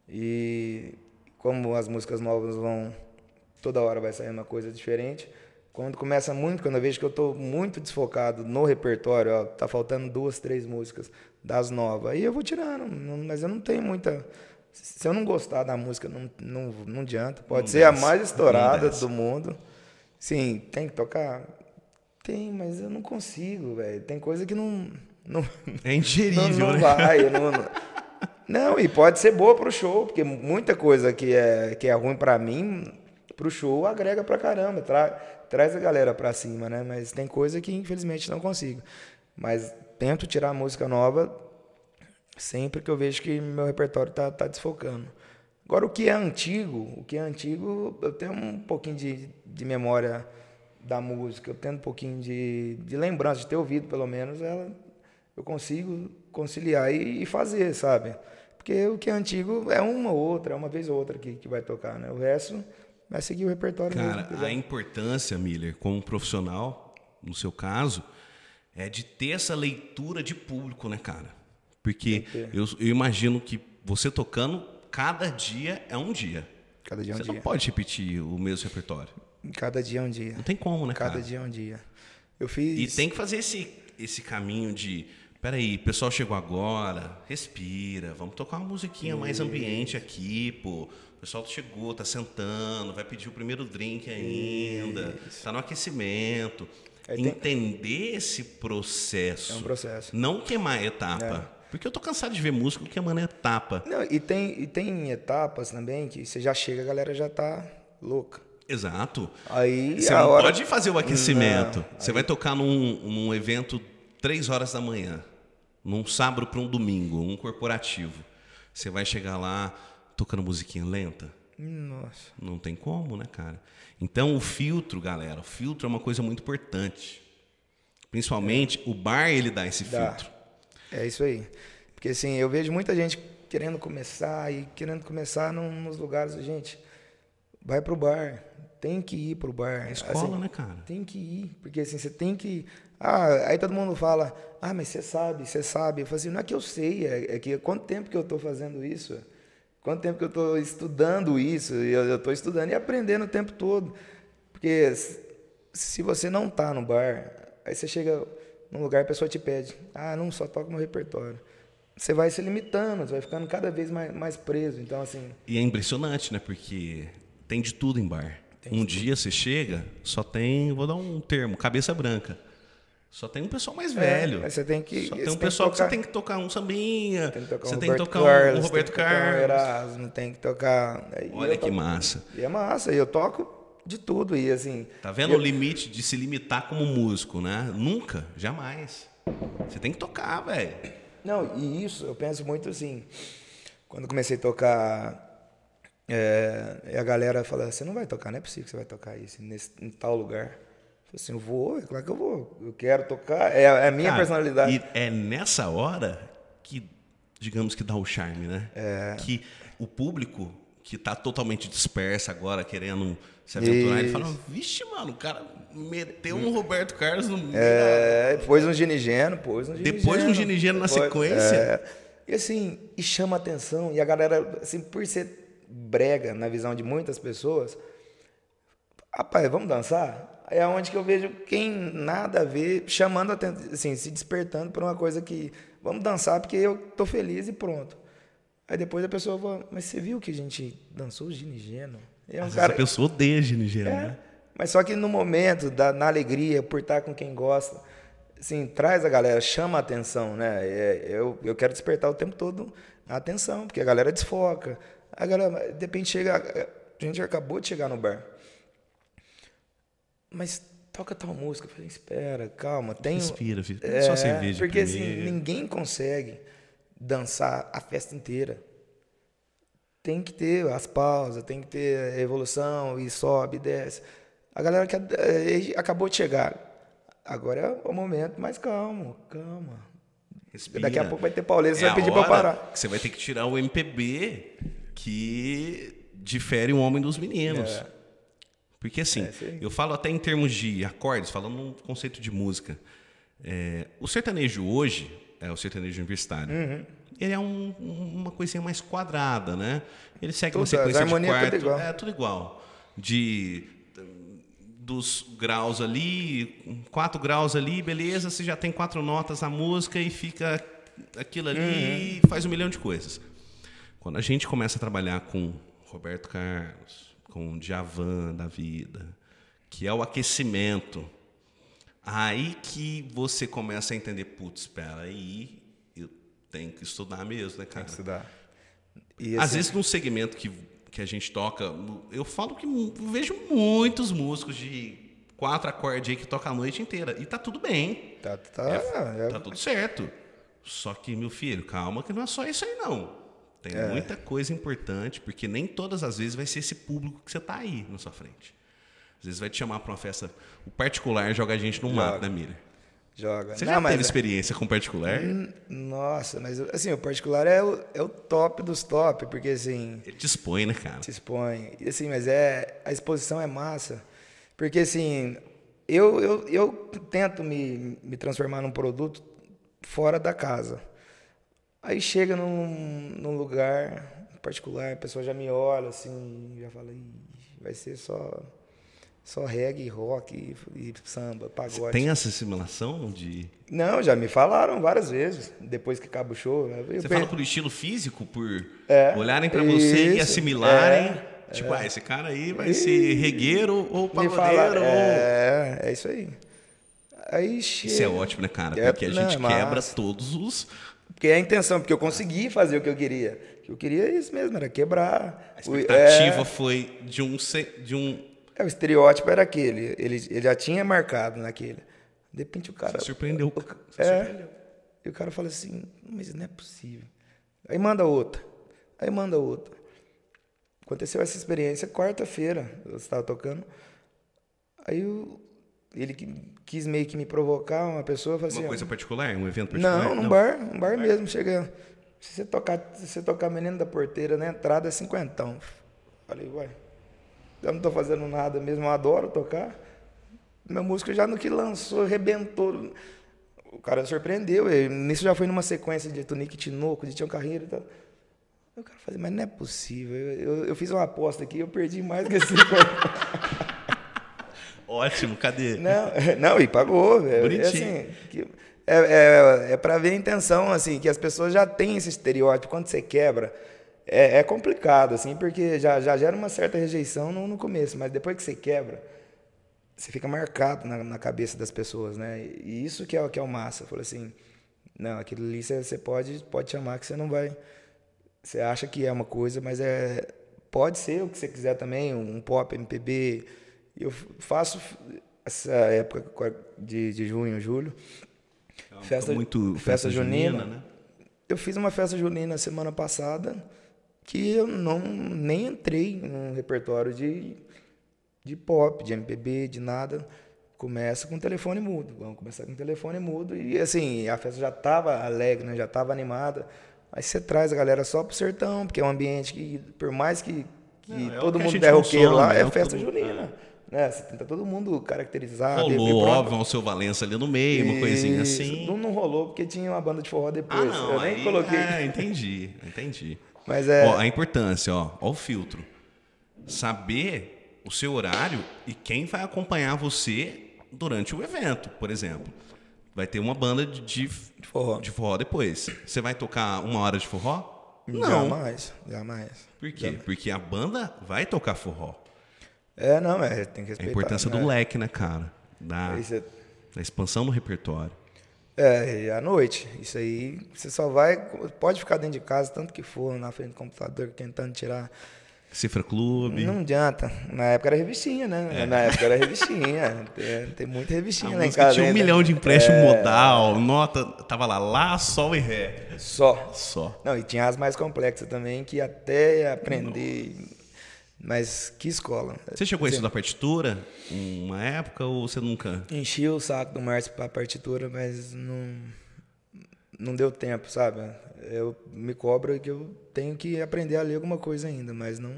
[0.10, 0.95] E
[1.38, 2.91] como as músicas novas vão
[3.62, 5.29] toda hora vai sair uma coisa diferente.
[5.75, 9.67] Quando começa muito, quando eu vejo que eu estou muito desfocado no repertório, ó, tá
[9.67, 11.12] faltando duas, três músicas
[11.45, 14.25] das novas, aí eu vou tirando, não, mas eu não tenho muita.
[14.73, 17.43] Se eu não gostar da música, não, não, não adianta.
[17.43, 19.55] Pode não ser a mais estourada do mundo.
[20.19, 21.43] Sim, tem que tocar?
[22.23, 24.01] Tem, mas eu não consigo, velho.
[24.01, 24.89] Tem coisa que não.
[25.25, 25.47] não
[25.84, 26.79] é ingerível, não, não né?
[26.79, 27.29] vai.
[27.29, 27.51] Não,
[28.47, 32.15] não, e pode ser boa pro show, porque muita coisa que é, que é ruim
[32.15, 32.91] para mim,
[33.36, 35.10] pro show agrega pra caramba, tra,
[35.49, 36.84] traz a galera pra cima, né?
[36.84, 38.81] Mas tem coisa que infelizmente não consigo.
[39.36, 41.45] Mas tento tirar música nova
[42.38, 45.08] sempre que eu vejo que meu repertório tá, tá desfocando.
[45.67, 49.65] Agora, o que é antigo, o que é antigo, eu tenho um pouquinho de, de
[49.65, 50.27] memória
[50.79, 54.71] da música, eu tenho um pouquinho de, de lembrança, de ter ouvido pelo menos, ela,
[55.36, 58.15] eu consigo conciliar e, e fazer, sabe?
[58.58, 61.34] Porque o que é antigo é uma ou outra, é uma vez ou outra que,
[61.34, 62.12] que vai tocar, né?
[62.12, 62.63] O resto
[63.10, 64.45] vai seguir o repertório Cara, mesmo.
[64.45, 68.03] a importância, Miller, como profissional, no seu caso,
[68.76, 71.34] é de ter essa leitura de público, né, cara?
[71.82, 76.48] Porque eu, eu, imagino que você tocando, cada dia é um dia.
[76.84, 77.34] Cada dia é um você dia.
[77.34, 79.14] não pode repetir o mesmo repertório.
[79.54, 80.34] Cada dia é um dia.
[80.34, 81.22] Não tem como, né, cada cara?
[81.22, 81.80] Cada dia é um dia.
[82.40, 82.94] Eu fiz...
[82.94, 85.06] E tem que fazer esse, esse caminho de
[85.46, 90.90] Peraí, pessoal chegou agora, respira, vamos tocar uma musiquinha mais ambiente aqui, pô.
[91.18, 95.44] O pessoal chegou, tá sentando, vai pedir o primeiro drink ainda, Isso.
[95.44, 96.68] tá no aquecimento.
[97.08, 98.15] É, Entender tem...
[98.15, 99.54] esse processo.
[99.54, 100.15] É um processo.
[100.15, 101.50] Não queimar etapa.
[101.52, 101.56] É.
[101.70, 103.84] Porque eu tô cansado de ver músico queimando etapa.
[103.86, 107.65] Não, e tem, e tem etapas também que você já chega, a galera já tá
[108.02, 108.41] louca.
[108.68, 109.30] Exato.
[109.50, 110.44] Aí você não hora...
[110.44, 111.80] pode fazer o aquecimento.
[111.80, 112.13] Não, você aí...
[112.13, 113.80] vai tocar num, num evento
[114.22, 115.24] três horas da manhã
[115.86, 118.24] num sábado para um domingo, um corporativo,
[118.74, 119.71] você vai chegar lá
[120.17, 121.32] tocando musiquinha lenta?
[121.60, 122.32] Nossa.
[122.42, 123.62] Não tem como, né, cara?
[124.00, 127.21] Então o filtro, galera, o filtro é uma coisa muito importante.
[128.12, 128.89] Principalmente é.
[128.89, 130.12] o bar ele dá esse dá.
[130.12, 130.33] filtro.
[130.91, 131.48] É isso aí.
[131.93, 133.17] Porque assim, eu vejo muita gente
[133.50, 136.77] querendo começar e querendo começar num, nos lugares, gente,
[137.63, 138.43] vai pro bar,
[138.81, 139.87] tem que ir pro bar.
[139.87, 140.75] É escola, assim, né, cara?
[140.85, 142.65] Tem que ir, porque assim, você tem que
[143.00, 146.02] ah, aí todo mundo fala, ah, mas você sabe, você sabe.
[146.02, 148.21] Eu falo assim, não é que eu sei, é, é que quanto tempo que eu
[148.21, 149.19] estou fazendo isso?
[149.86, 151.75] Quanto tempo que eu estou estudando isso?
[151.75, 153.94] Eu estou estudando e aprendendo o tempo todo.
[154.52, 154.92] Porque
[155.71, 157.31] se você não está no bar,
[157.63, 158.25] aí você chega
[158.71, 161.40] num lugar e a pessoa te pede, ah, não, só toca no repertório.
[161.96, 164.81] você vai se limitando, você vai ficando cada vez mais, mais preso.
[164.81, 165.29] Então, assim.
[165.46, 166.40] E é impressionante, né?
[166.44, 167.08] Porque
[167.48, 168.40] tem de tudo em bar.
[168.71, 172.36] Um dia você chega, só tem, vou dar um termo, cabeça branca.
[173.16, 174.44] Só tem um pessoal mais velho.
[174.44, 175.08] É, você tem que.
[175.08, 177.32] Só tem um pessoal que, que, você tem que tocar um sambinha.
[177.32, 179.06] Tem que tocar você um tem que Roberto tocar Carlos, um Roberto tem que tocar
[179.06, 179.42] um Carlos.
[179.42, 181.10] Erasmo, tem que tocar.
[181.32, 182.26] Olha que toco- massa.
[182.36, 182.94] E é massa.
[182.94, 184.36] E eu toco de tudo.
[184.36, 184.86] E assim.
[185.02, 187.72] Tá vendo eu- o limite de se limitar como músico, né?
[187.74, 189.08] Nunca, jamais.
[189.70, 190.76] Você tem que tocar, velho.
[191.24, 193.06] Não, e isso, eu penso muito assim.
[193.88, 195.56] Quando comecei a tocar,
[196.06, 198.86] é, e a galera fala: você não vai tocar, não é possível que você vai
[198.86, 200.65] tocar isso nesse, em tal lugar.
[201.16, 202.58] Assim: eu vou, é claro que eu vou.
[202.62, 204.76] Eu quero tocar, é, a- é a minha Cara, personalidade.
[204.76, 206.20] E é nessa hora
[206.62, 206.88] que,
[207.40, 208.70] digamos que dá o charme, né?
[208.76, 209.16] É.
[209.20, 209.44] Que
[209.80, 210.52] o público
[210.84, 214.20] que tá totalmente disperso agora, querendo se aventurar, ele Isso.
[214.20, 215.42] fala, vixe, mano, o cara
[215.74, 219.98] meteu um Roberto Carlos no meio da- É, pôs um ginigeno, pôs um ginigeno.
[219.98, 221.56] Depois um ginigeno na sequência?
[221.56, 221.84] é.
[222.28, 223.92] e assim, e chama atenção.
[223.94, 227.78] E a galera, assim, por ser brega na visão de muitas pessoas,
[229.16, 230.34] rapaz, vamos dançar?
[230.50, 234.83] É onde que eu vejo quem nada a ver, chamando atenção, assim, se despertando por
[234.83, 237.98] uma coisa que, vamos dançar porque eu tô feliz e pronto.
[238.67, 241.31] Aí depois a pessoa fala, mas você viu que a gente dançou o?
[241.31, 244.17] E é um Às cara- a pessoa odeia ginigeno, é, né?
[244.58, 247.79] mas só que no momento, da, na alegria, por estar com quem gosta,
[248.39, 250.67] assim, traz a galera, chama a atenção, né?
[250.67, 252.73] É, eu, eu quero despertar o tempo todo
[253.08, 254.79] a atenção, porque a galera desfoca.
[255.12, 256.67] A galera, de repente, chega.
[257.00, 258.23] A gente acabou de chegar no bar.
[260.36, 260.62] Mas
[260.92, 261.65] toca tal música.
[261.65, 263.15] Eu falei, espera, calma, tem.
[263.15, 263.79] Respira, filho.
[263.79, 265.31] Pega só cerveja Porque assim, primeiro.
[265.31, 266.40] ninguém consegue
[267.00, 268.62] dançar a festa inteira.
[270.04, 274.02] Tem que ter as pausas, tem que ter a evolução e sobe e desce.
[274.54, 276.60] A galera que eh, acabou de chegar.
[277.23, 279.79] Agora é o momento mais calmo, calma.
[280.52, 280.81] Respira.
[280.81, 282.71] Daqui a pouco vai ter pauleira, você É vai pedir hora parar.
[282.73, 284.58] Você vai ter que tirar o MPB
[284.94, 287.69] que difere o homem dos meninos.
[287.71, 287.94] É.
[288.88, 292.77] Porque assim, É, eu falo até em termos de acordes, falando num conceito de música.
[293.44, 296.86] É, o sertanejo hoje, é o sertanejo universitário, Uhum.
[297.19, 299.81] ele é um- uma coisinha mais quadrada, né?
[300.21, 301.79] Ele segue Tudo, uma sequência de tudo quarto, igual.
[301.79, 302.65] é tudo igual.
[302.98, 303.63] De
[304.79, 310.12] dos graus ali, quatro graus ali, beleza, você já tem quatro notas na música e
[310.12, 310.63] fica
[311.17, 311.65] aquilo ali Uhum.
[311.65, 313.19] e faz um milhão de coisas.
[314.00, 315.54] Quando a gente começa a trabalhar com
[315.88, 319.06] Roberto Carlos, com Djavan da vida,
[319.69, 321.06] que é o aquecimento,
[322.02, 325.62] aí que você começa a entender, putz, espera aí,
[325.98, 326.08] eu
[326.50, 327.86] tenho que estudar mesmo, né, cara?
[327.86, 328.31] Estudar.
[329.19, 330.50] E, Às assim, vezes, num segmento que,
[330.90, 331.65] que a gente toca,
[332.10, 332.65] eu falo que
[333.12, 334.98] vejo muitos músicos de
[335.36, 337.17] quatro acordes aí que tocam a noite inteira.
[337.19, 338.15] E tá tudo bem.
[338.21, 340.10] Tá, tá, É- é- tá tudo certo.
[340.63, 343.25] Só que, meu filho, calma que não é só isso aí, não.
[343.68, 343.88] Tem É.
[343.88, 347.56] muita coisa importante, porque nem todas as vezes vai ser esse público que você tá
[347.58, 348.54] aí na sua frente.
[349.20, 350.30] Às vezes vai te chamar pra uma festa.
[350.68, 352.56] O particular joga a gente no mato, né, Miller?
[353.18, 353.56] joga.
[353.58, 355.20] Você Não, já mas teve é- experiência com particular?
[355.70, 360.16] Nossa, mas assim, o particular é o, é o top dos top, porque assim, Ele
[360.18, 361.02] te expõe, né, cara?
[361.02, 361.72] se expõe.
[361.80, 364.04] E assim, mas é a exposição é massa.
[364.58, 365.38] Porque assim,
[365.88, 366.70] eu, eu, eu
[367.10, 369.24] tento me, me transformar num produto
[369.82, 370.82] fora da casa.
[371.86, 372.67] Aí chega num,
[373.17, 377.13] num lugar particular, a pessoa já me olha assim, já fala, "Ih,
[377.62, 378.44] vai ser só
[379.23, 381.92] só reggae, rock e, e samba, pagode.
[381.92, 383.50] Tem essa simulação de.
[383.71, 386.67] Não, já me falaram várias vezes, depois que acaba o show.
[386.67, 386.83] né?
[386.83, 391.08] Você fala por estilo físico, por É, olharem pra você e assimilarem.
[391.50, 394.36] é, tipo, ah, esse cara aí vai ser regueiro ou pagodeiro.
[394.36, 394.88] falaram, ou...
[394.88, 396.29] é, é isso aí.
[397.31, 397.94] Aí chega.
[397.94, 398.79] Isso é ótimo, né, cara?
[398.79, 400.67] É, Porque a gente é quebra todos os.
[401.13, 403.39] Porque é a intenção, porque eu consegui fazer o que eu queria.
[403.60, 405.53] O que eu queria é isso mesmo, era quebrar.
[405.56, 407.37] A O- expectativa é, foi de um.
[407.83, 408.23] De um
[408.56, 409.95] é, o estereótipo era aquele.
[409.97, 411.79] Ele, ele já tinha marcado naquele.
[412.33, 412.99] De repente o cara.
[412.99, 413.47] Você surpreendeu.
[413.47, 413.51] o-
[413.91, 414.17] Você é.
[414.17, 414.49] surpreendeu.
[415.06, 417.08] E o cara fala assim, mas não é possível.
[417.69, 418.41] Aí manda outra.
[418.99, 419.73] Aí manda outra.
[420.85, 423.63] Aconteceu essa experiência quarta-feira, eu estava tocando.
[424.85, 425.39] Aí eu-
[425.96, 426.13] ele
[426.65, 429.35] quis meio que me provocar, uma pessoa falou assim, Uma coisa particular?
[429.35, 430.04] Um evento particular?
[430.04, 431.71] não, num bar, num bar mesmo, chega.
[432.19, 435.58] Se você tocar, se você tocar menino da porteira na entrada é cinquentão.
[436.27, 436.69] Falei, uai,
[437.62, 439.75] eu não tô fazendo nada mesmo, eu adoro tocar.
[440.67, 442.91] Meu músico já no que lançou, arrebentou.
[443.71, 444.65] O cara surpreendeu.
[444.89, 447.79] Nisso já foi numa sequência de Tonique Tinoco, de Tião Carreiro e tal.
[448.75, 450.15] Aí O cara falou, mas não é possível.
[450.15, 452.54] Eu, eu- eu fiz uma aposta aqui, eu perdi mais que esse.
[454.96, 455.75] Ótimo, cadê?
[455.77, 457.21] Não, não, e pagou.
[457.21, 457.62] Bonitinho.
[457.62, 458.48] é assim, que-
[458.87, 462.69] É, é, é para ver a intenção, assim, que as pessoas já têm esse estereótipo.
[462.69, 463.54] Quando você quebra,
[464.06, 468.12] é, é complicado, assim, porque já, já gera uma certa rejeição no, no começo, mas
[468.12, 469.02] depois que você quebra,
[469.98, 472.39] você fica marcado na, na, cabeça das pessoas, né?
[472.39, 473.85] E isso que é, que é o massa.
[473.85, 474.31] Falei assim,
[474.98, 477.56] não, aquilo ali você, você pode, pode chamar que você não vai...
[478.43, 480.27] Você acha que é uma coisa, mas é
[480.75, 483.46] pode ser o que você quiser também, um pop, MPB.
[484.00, 484.79] Eu faço
[485.46, 487.93] essa época de, de junho, julho.
[488.91, 490.83] É festa muito festa, junina, junina, né?
[491.48, 493.56] Eu fiz uma festa junina semana passada
[494.23, 497.56] que eu não nem entrei no repertório de,
[498.43, 500.27] de pop, de MPB, de nada.
[500.77, 502.15] Começa com telefone mudo.
[502.19, 503.56] Vamos começar com telefone mudo.
[503.56, 505.75] E assim, a festa já estava alegre, né?
[505.75, 506.67] já estava animada.
[507.12, 510.41] Aí você traz a galera só pro sertão, porque é um ambiente que, por mais
[510.41, 510.65] que,
[511.04, 513.54] que não, é todo mundo é roqueiro lá, é, é festa junina.
[513.92, 514.10] Né?
[514.10, 515.79] Você tenta todo mundo caracterizar.
[515.79, 518.86] Rolou, óbvio, o seu Valença ali no meio, uma coisinha assim.
[518.86, 520.81] Não, não rolou porque tinha uma banda de forró depois.
[520.81, 521.77] Ah, não, Eu nem aí, coloquei.
[521.77, 523.38] É, entendi, entendi.
[523.67, 524.06] Mas é...
[524.08, 525.83] Ó, a importância, ó, ó o filtro.
[526.67, 532.52] Saber o seu horário e quem vai acompanhar você durante o evento, por exemplo.
[533.13, 535.00] Vai ter uma banda de, de, forró.
[535.00, 535.90] de forró depois.
[536.06, 538.04] Você vai tocar uma hora de forró?
[538.08, 538.50] Não.
[538.50, 539.67] Jamais, jamais.
[539.79, 540.08] Por quê?
[540.08, 540.23] Jamais.
[540.23, 542.25] Porque a banda vai tocar forró.
[542.98, 544.04] É, não, é, tem que respeitar.
[544.04, 544.60] A importância né?
[544.60, 545.52] do leque, né, cara?
[545.79, 546.41] Da, é...
[546.96, 548.12] da expansão do repertório.
[548.77, 549.87] É, e à noite.
[550.02, 551.37] Isso aí, você só vai.
[551.79, 555.10] Pode ficar dentro de casa, tanto que for, na frente do computador, tentando tirar.
[555.71, 556.65] Cifra Clube.
[556.65, 557.29] Não adianta.
[557.52, 558.69] Na época era revistinha, né?
[558.71, 558.85] É.
[558.85, 560.25] Na época era revistinha.
[560.33, 561.96] tem, tem muita revistinha a lá em casa.
[561.96, 563.17] Tinha um milhão de empréstimo é...
[563.17, 564.23] modal, nota.
[564.23, 566.08] Tava lá, Lá, Sol e Ré.
[566.17, 566.71] Só.
[566.73, 567.21] Só.
[567.25, 570.56] Não, e tinha as mais complexas também, que até aprender.
[571.46, 572.56] Mas que escola.
[572.73, 576.04] Você chegou a estudar partitura uma época ou você nunca?
[576.10, 578.98] Enchi o saco do Márcio para partitura, mas não,
[580.17, 581.21] não deu tempo, sabe?
[581.62, 585.56] Eu me cobro que eu tenho que aprender a ler alguma coisa ainda, mas não.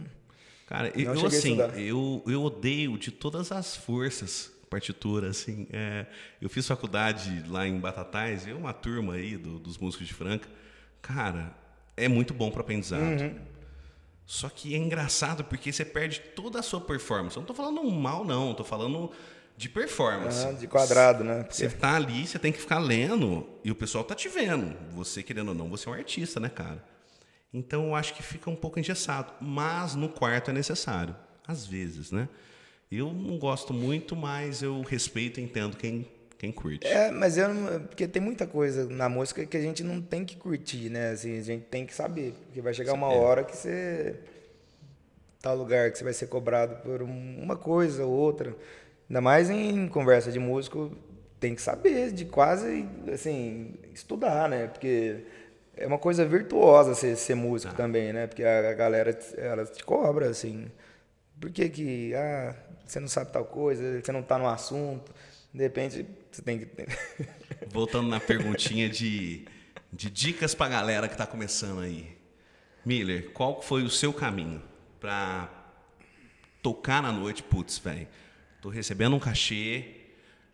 [0.65, 5.67] Cara, não eu assim, eu, eu odeio de todas as forças partitura, assim.
[5.71, 6.05] É,
[6.41, 10.49] eu fiz faculdade lá em Batatais, e uma turma aí do, dos músicos de Franca.
[11.01, 11.55] Cara,
[11.95, 13.21] é muito bom para aprendizado.
[13.21, 13.57] Uhum.
[14.28, 17.38] Só que é engraçado porque você perde toda a sua performance.
[17.38, 18.51] Eu não estou falando mal, não.
[18.51, 19.09] Estou falando
[19.55, 20.45] de performance.
[20.45, 21.43] Ah, de quadrado, né?
[21.43, 21.55] Porque...
[21.55, 24.75] Você está ali, você tem que ficar lendo e o pessoal tá te vendo.
[24.91, 26.84] Você, querendo ou não, você é um artista, né, cara?
[27.53, 29.32] Então eu acho que fica um pouco engessado.
[29.39, 31.15] Mas no quarto é necessário.
[31.47, 32.28] Às vezes, né?
[32.91, 36.05] Eu não gosto muito, mas eu respeito e entendo quem
[36.38, 36.85] quem curte.
[36.85, 37.49] É, mas eu
[37.88, 41.11] porque tem muita coisa na música que a gente não tem que curtir, né?
[41.11, 43.17] Assim, a gente tem que saber, porque vai chegar uma é.
[43.17, 44.15] hora que você
[45.41, 48.55] tal lugar que você vai ser cobrado por uma coisa ou outra.
[49.09, 50.91] Ainda mais em conversa de músico,
[51.39, 54.67] tem que saber de quase assim, estudar, né?
[54.67, 55.23] Porque
[55.75, 57.77] é uma coisa virtuosa ser, ser músico ah.
[57.77, 58.27] também, né?
[58.27, 60.67] Porque a, a galera ela te cobra assim.
[61.39, 65.13] Por que que ah, você não sabe tal coisa, você não está no assunto?
[65.53, 66.67] De repente, você tem que.
[67.71, 69.45] Voltando na perguntinha de,
[69.91, 72.17] de dicas para a galera que está começando aí.
[72.85, 74.61] Miller, qual foi o seu caminho
[74.99, 75.49] para
[76.61, 77.43] tocar na noite?
[77.43, 78.07] Putz, velho,
[78.61, 79.95] tô recebendo um cachê.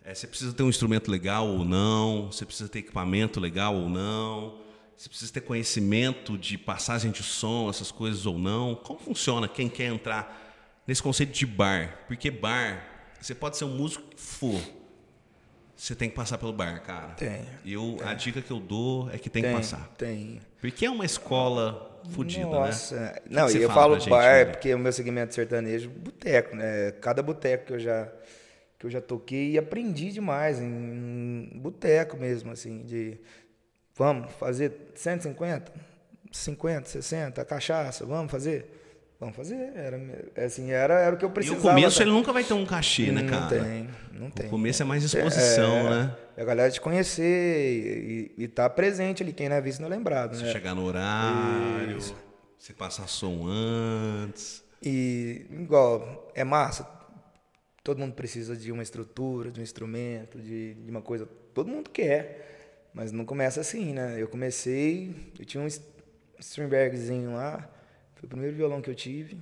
[0.04, 2.32] É, você precisa ter um instrumento legal ou não?
[2.32, 4.62] Você precisa ter equipamento legal ou não?
[4.98, 8.76] Você precisa ter conhecimento de passagem de som, essas coisas ou não?
[8.76, 12.06] Como funciona quem quer entrar nesse conceito de bar?
[12.08, 14.62] Porque bar, você pode ser um músico que for,
[15.84, 17.10] você tem que passar pelo bar, cara.
[17.10, 17.42] Tem.
[17.66, 18.08] Eu, tem.
[18.08, 19.86] A dica que eu dou é que tem, tem que passar.
[19.98, 20.40] Tem.
[20.62, 22.52] Porque é uma escola fodida, né?
[22.52, 23.22] Nossa.
[23.30, 24.46] Não, e eu falo gente, bar, né?
[24.46, 26.92] porque o meu segmento sertanejo, boteco, né?
[27.02, 28.10] Cada boteco que eu já
[28.80, 33.18] que eu já toquei e aprendi demais em boteco mesmo, assim, de
[33.94, 35.70] vamos fazer 150,
[36.32, 38.83] 50, 60, cachaça, vamos fazer?
[39.24, 39.72] Vamos fazer.
[39.74, 39.98] Era,
[40.46, 41.66] assim, era, era o que eu precisava.
[41.66, 43.56] E o começo ele nunca vai ter um cachê, né, cara?
[43.56, 44.48] Não tem, não tem.
[44.48, 46.18] O começo é mais exposição, é, né?
[46.36, 49.88] É a galera te conhecer e, estar tá presente ali, quem não é visto não
[49.88, 50.52] é lembrado, Você né?
[50.52, 52.14] chegar no horário, Isso.
[52.60, 54.62] você passar som antes.
[54.82, 56.86] E, igual, é massa.
[57.82, 61.26] Todo mundo precisa de uma estrutura, de um instrumento, de, de uma coisa.
[61.54, 64.16] Todo mundo quer, mas não começa assim, né?
[64.18, 65.68] Eu comecei, eu tinha um
[66.40, 67.70] Stringbergzinho lá,
[68.24, 69.38] foi o primeiro violão que eu tive.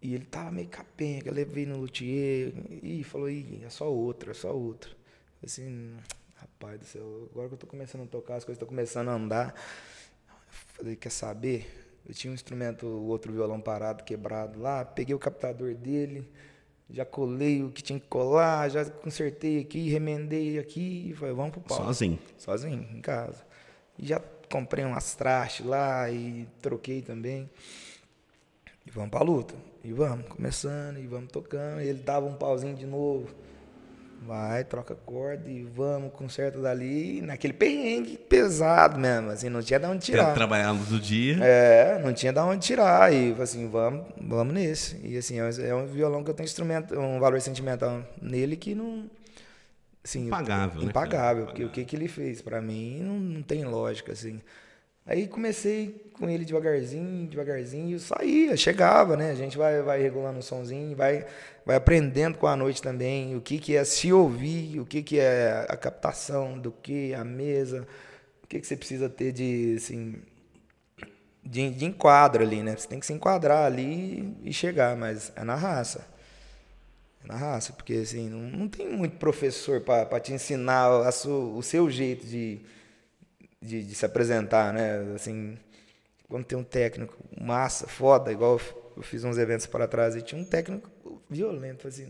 [0.00, 4.30] E ele tava meio capenga, eu levei no luthier e falou, Ih, é só outra,
[4.30, 4.90] é só outra.
[5.44, 5.94] Assim,
[6.36, 9.14] rapaz do céu, agora que eu tô começando a tocar, as coisas estão começando a
[9.14, 9.54] andar.
[10.48, 11.98] falei, quer saber?
[12.08, 16.26] Eu tinha um instrumento, o outro violão parado, quebrado lá, peguei o captador dele,
[16.88, 21.52] já colei o que tinha que colar, já consertei aqui, remendei aqui, e falei, vamos
[21.52, 21.84] pro pau.
[21.84, 22.18] Sozinho?
[22.38, 23.44] Sozinho, em casa.
[23.98, 27.48] E já comprei umas trastes lá e troquei também.
[28.86, 29.54] E vamos pra luta.
[29.82, 31.80] E vamos, começando, e vamos tocando.
[31.80, 33.28] E ele dava um pauzinho de novo.
[34.22, 39.86] Vai, troca corda e vamos, conserta dali, naquele perrengue pesado mesmo, assim, não tinha de
[39.86, 40.34] onde tirar.
[40.34, 41.38] Trabalhando do dia.
[41.42, 43.10] É, não tinha de onde tirar.
[43.14, 45.00] E assim, vamos, vamos nesse.
[45.02, 49.08] E assim, é um violão que eu tenho instrumento, um valor sentimental nele que não.
[50.02, 51.48] Assim, impagável, impagável, né?
[51.50, 54.40] porque o que, que ele fez para mim não, não tem lógica, assim.
[55.04, 59.30] Aí comecei com ele devagarzinho, devagarzinho, e saía, chegava, né?
[59.30, 61.26] A gente vai, vai regulando o somzinho, vai,
[61.66, 65.18] vai aprendendo com a noite também o que, que é se ouvir, o que, que
[65.18, 67.86] é a captação, do que a mesa,
[68.44, 70.16] o que, que você precisa ter de, assim,
[71.44, 72.76] de, de enquadro ali, né?
[72.76, 76.06] Você tem que se enquadrar ali e chegar, mas é na raça.
[77.24, 81.90] Na raça, porque assim, não, não tem muito professor para te ensinar su, o seu
[81.90, 82.60] jeito de
[83.60, 85.12] de, de, se apresentar, né?
[85.14, 85.58] Assim,
[86.28, 88.60] quando tem um técnico massa, foda, igual
[88.96, 90.90] eu fiz uns eventos para trás e tinha um técnico
[91.28, 92.08] violento, assim.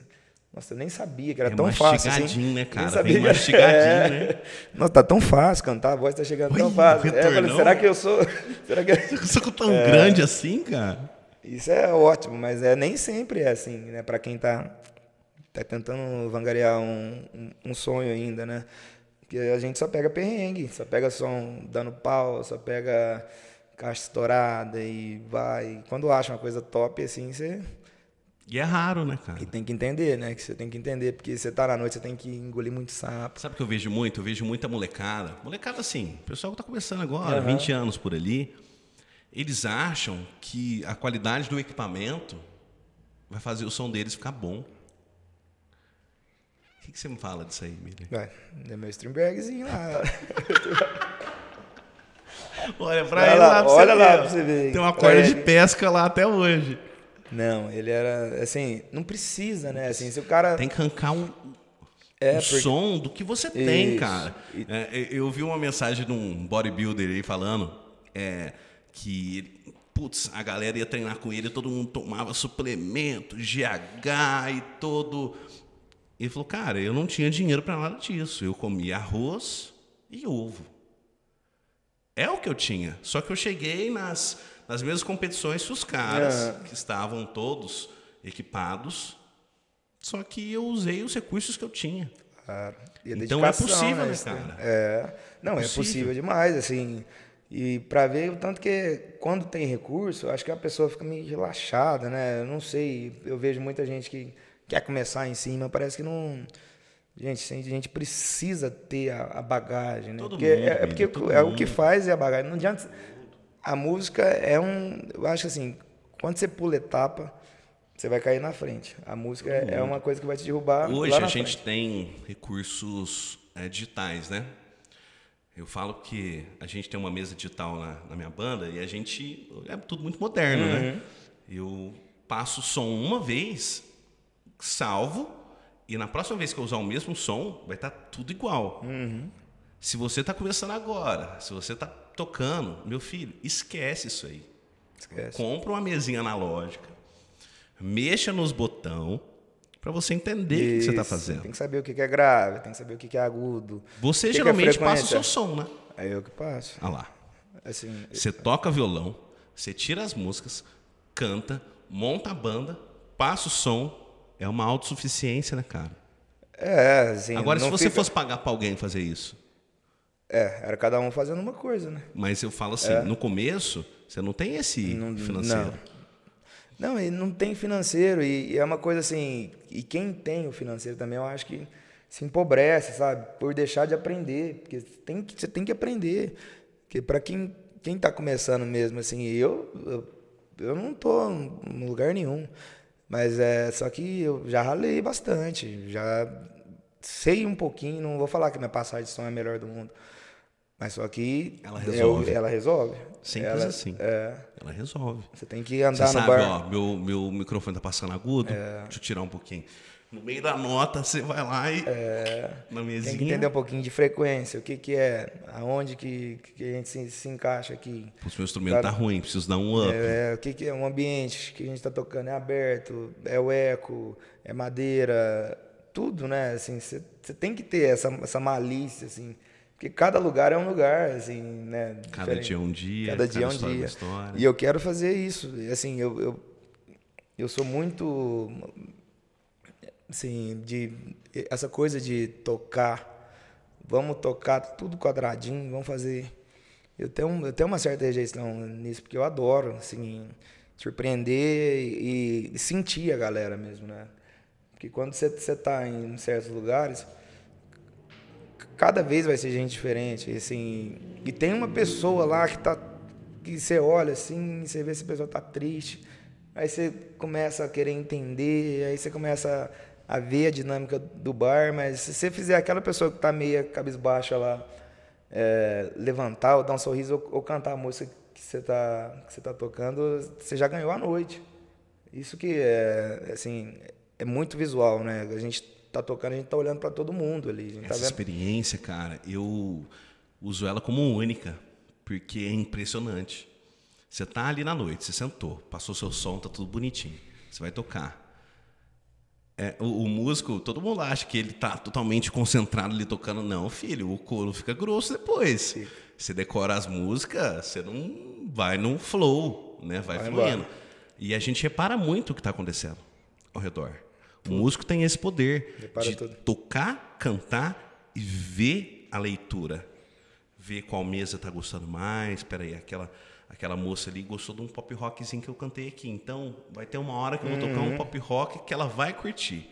[0.53, 2.53] Nossa, eu nem sabia que era é tão fácil assim.
[2.53, 2.87] né, cara?
[2.87, 4.11] Nem sabia Bem mastigadinho, é...
[4.11, 4.41] né?
[4.75, 7.15] Nossa, tá tão fácil cantar, a voz tá chegando tão fácil.
[7.15, 8.19] É, falei, será que eu sou.
[8.67, 9.87] Será que eu sou tão é...
[9.87, 11.09] grande assim, cara?
[11.45, 14.03] Isso é ótimo, mas é, nem sempre é assim, né?
[14.03, 14.71] Para quem tá,
[15.53, 18.65] tá tentando vangarear um, um, um sonho ainda, né?
[19.21, 23.25] Porque a gente só pega perrengue, só pega som dando pau, só pega
[23.77, 25.85] caixa estourada e vai.
[25.89, 27.63] Quando acha uma coisa top assim, você.
[28.47, 29.41] E é raro, né, cara?
[29.41, 30.35] E tem que entender, né?
[30.35, 32.91] Que você tem que entender, porque você tá na noite, você tem que engolir muito
[32.91, 33.41] sapo.
[33.41, 34.21] Sabe o que eu vejo muito?
[34.21, 35.37] Eu vejo muita molecada.
[35.45, 37.47] Molecada, assim, o pessoal que tá começando agora, uhum.
[37.47, 38.57] 20 anos por ali,
[39.33, 42.37] eles acham que a qualidade do equipamento
[43.31, 44.65] vai fazer o som deles ficar bom
[46.81, 48.09] que, que você me fala disso aí, Miller?
[48.11, 48.31] Vai,
[48.69, 50.03] é meu Streambergzinho lá.
[52.79, 54.73] olha pra ele lá, lá pra olha lá pra você ver.
[54.73, 56.79] Tem uma corda de pesca lá até hoje.
[57.31, 59.89] Não, ele era assim, não precisa, né?
[59.89, 61.29] Assim, se o cara tem que arrancar um,
[62.21, 62.61] é, um porque...
[62.61, 64.01] som do que você tem, Isso.
[64.01, 64.35] cara.
[64.69, 67.73] É, eu vi uma mensagem de um bodybuilder aí falando
[68.15, 68.53] é,
[68.93, 69.61] que
[69.95, 75.37] putz, a galera ia treinar com ele, todo mundo tomava suplemento, GH e todo
[76.25, 78.45] ele falou, cara, eu não tinha dinheiro para nada disso.
[78.45, 79.73] Eu comia arroz
[80.11, 80.67] e ovo.
[82.15, 82.99] É o que eu tinha.
[83.03, 86.53] Só que eu cheguei nas, nas mesmas competições que os caras, é.
[86.65, 87.89] que estavam todos
[88.23, 89.17] equipados.
[89.99, 92.11] Só que eu usei os recursos que eu tinha.
[92.45, 92.77] Claro.
[93.07, 94.57] então é possível, né, né cara?
[94.59, 95.17] É.
[95.43, 95.73] Não, é possível.
[95.73, 97.03] é possível demais, assim.
[97.51, 101.27] E para ver o tanto que quando tem recurso, acho que a pessoa fica meio
[101.27, 102.41] relaxada, né?
[102.43, 104.35] Eu não sei, eu vejo muita gente que
[104.71, 106.47] quer começar em cima, parece que não.
[107.17, 110.19] Gente, a gente precisa ter a, a bagagem, né?
[110.21, 111.03] Todo porque mundo, é, é porque
[111.35, 112.49] é o que faz é a bagagem.
[112.49, 112.89] Não adianta.
[113.63, 115.03] A música é um.
[115.13, 115.77] Eu acho assim,
[116.21, 117.35] quando você pula etapa,
[117.95, 118.97] você vai cair na frente.
[119.05, 120.89] A música é, é uma coisa que vai te derrubar.
[120.89, 124.47] Hoje a gente tem recursos é, digitais, né?
[125.57, 128.87] Eu falo que a gente tem uma mesa digital na, na minha banda e a
[128.87, 129.53] gente.
[129.69, 130.73] É tudo muito moderno, né?
[130.73, 130.81] uhum.
[130.81, 131.03] né?
[131.49, 131.95] Eu
[132.29, 133.83] passo o som uma vez,
[134.61, 135.31] salvo,
[135.89, 138.83] e na próxima vez que eu usar o mesmo som, vai estar tá tudo igual.
[138.85, 139.31] Uhum.
[139.81, 144.45] Se você está começando agora, se você está tocando, meu filho, esquece isso aí.
[144.99, 145.37] Esquece.
[145.37, 146.89] Compra uma mesinha analógica,
[147.81, 149.21] mexa nos botão
[149.81, 151.43] para você entender isso, o que você está fazendo.
[151.43, 153.83] Tem que saber o que é grave, tem que saber o que é agudo.
[154.01, 155.67] Você que geralmente que é passa o seu som, né?
[155.97, 156.77] É eu que passo.
[156.83, 157.11] Ah lá.
[157.65, 159.17] Assim, você toca violão,
[159.55, 160.63] você tira as músicas,
[161.15, 162.79] canta, monta a banda,
[163.17, 164.10] passa o som,
[164.41, 165.91] é uma autossuficiência, né, cara?
[166.57, 167.37] É, assim.
[167.37, 167.97] Agora, se você fica...
[167.97, 169.39] fosse pagar para alguém fazer isso.
[170.29, 172.03] É, era cada um fazendo uma coisa, né?
[172.15, 173.03] Mas eu falo assim, é.
[173.03, 175.75] no começo, você não tem esse não, financeiro.
[176.79, 176.95] Não.
[176.95, 178.23] não, e não tem financeiro.
[178.23, 179.51] E, e, é uma coisa assim.
[179.71, 181.67] E quem tem o financeiro também, eu acho que
[182.09, 183.27] se empobrece, sabe?
[183.39, 184.61] Por deixar de aprender.
[184.63, 186.35] Porque tem que, você tem que aprender.
[186.85, 190.09] Porque para quem, quem tá começando mesmo, assim, eu, eu,
[190.61, 192.47] eu não tô em lugar nenhum.
[193.11, 196.29] Mas é só que eu já ralei bastante, já
[197.01, 199.67] sei um pouquinho, não vou falar que minha passagem de som é a melhor do
[199.67, 199.91] mundo.
[200.79, 202.31] Mas só que ela resolve.
[202.31, 202.97] Eu, ela resolve.
[203.21, 203.97] Simples ela, assim.
[203.99, 205.25] É, ela resolve.
[205.35, 206.67] Você tem que andar Você no sabe, bar.
[206.67, 208.53] Ó, meu, meu microfone tá passando agudo.
[208.53, 208.83] É.
[208.85, 209.65] Deixa eu tirar um pouquinho.
[210.11, 211.85] No meio da nota, você vai lá e.
[211.87, 213.11] É, na mesinha.
[213.11, 216.73] Tem que entender um pouquinho de frequência, o que, que é, aonde que, que a
[216.73, 218.13] gente se, se encaixa aqui.
[218.21, 219.95] O meu instrumento tá ruim, preciso dar um up.
[219.95, 222.27] É, o que, que é um ambiente que a gente está tocando?
[222.27, 225.57] É aberto, é o eco, é madeira,
[225.93, 226.55] tudo, né?
[226.55, 227.01] Assim, você
[227.39, 229.37] tem que ter essa, essa malícia, assim.
[229.75, 231.97] Porque cada lugar é um lugar, assim, né?
[232.11, 233.87] Cada dia é um dia, cada dia é um dia.
[234.35, 235.55] E eu quero fazer isso.
[235.71, 236.41] Assim, eu, eu,
[237.39, 238.51] eu sou muito
[240.11, 240.93] assim, de
[241.51, 243.09] essa coisa de tocar,
[243.87, 246.31] vamos tocar tudo quadradinho, vamos fazer.
[246.99, 250.29] Eu tenho, eu tenho uma certa rejeição nisso, porque eu adoro, assim,
[250.77, 254.07] surpreender e, e sentir a galera mesmo, né?
[254.73, 257.07] Porque quando você está em certos lugares,
[258.77, 262.91] cada vez vai ser gente diferente, assim, e tem uma pessoa lá que tá
[263.43, 266.03] que você olha assim, você vê se a pessoa tá triste,
[266.55, 269.71] aí você começa a querer entender, aí você começa
[270.11, 273.65] a ver a dinâmica do bar, mas se você fizer aquela pessoa que está meio
[273.71, 274.61] cabisbaixa lá,
[275.31, 279.33] é, levantar ou dar um sorriso ou, ou cantar a música que você está que
[279.33, 281.41] você tá tocando, você já ganhou a noite.
[282.13, 283.79] Isso que é, assim,
[284.19, 285.29] é muito visual, né?
[285.33, 287.79] A gente tá tocando, a gente tá olhando para todo mundo ali.
[287.85, 289.87] Essa tá experiência, cara, eu
[290.43, 291.57] uso ela como única,
[292.05, 293.49] porque é impressionante.
[294.09, 297.15] Você tá ali na noite, você sentou, passou seu som, tá tudo bonitinho.
[297.49, 298.20] Você vai tocar.
[299.63, 303.43] É, o, o, músico, todo mundo acha que ele tá totalmente concentrado ali tocando.
[303.43, 305.61] Não, filho, o couro fica grosso depois.
[305.61, 305.87] Sim.
[306.17, 310.01] Você decora as músicas, você não vai num flow, né?
[310.01, 310.49] Vai, vai fluindo.
[310.49, 310.69] Embora.
[311.19, 312.97] E a gente repara muito o que está acontecendo
[313.53, 313.93] ao redor.
[314.49, 316.35] O músico tem esse poder repara de tudo.
[316.37, 319.87] tocar, cantar e ver a leitura.
[320.61, 322.41] Ver qual mesa está gostando mais.
[322.41, 323.11] Espera aí, aquela
[323.51, 326.09] aquela moça ali gostou de um pop rockzinho que eu cantei aqui.
[326.09, 327.97] Então, vai ter uma hora que eu vou tocar um uhum.
[327.97, 329.69] pop rock que ela vai curtir.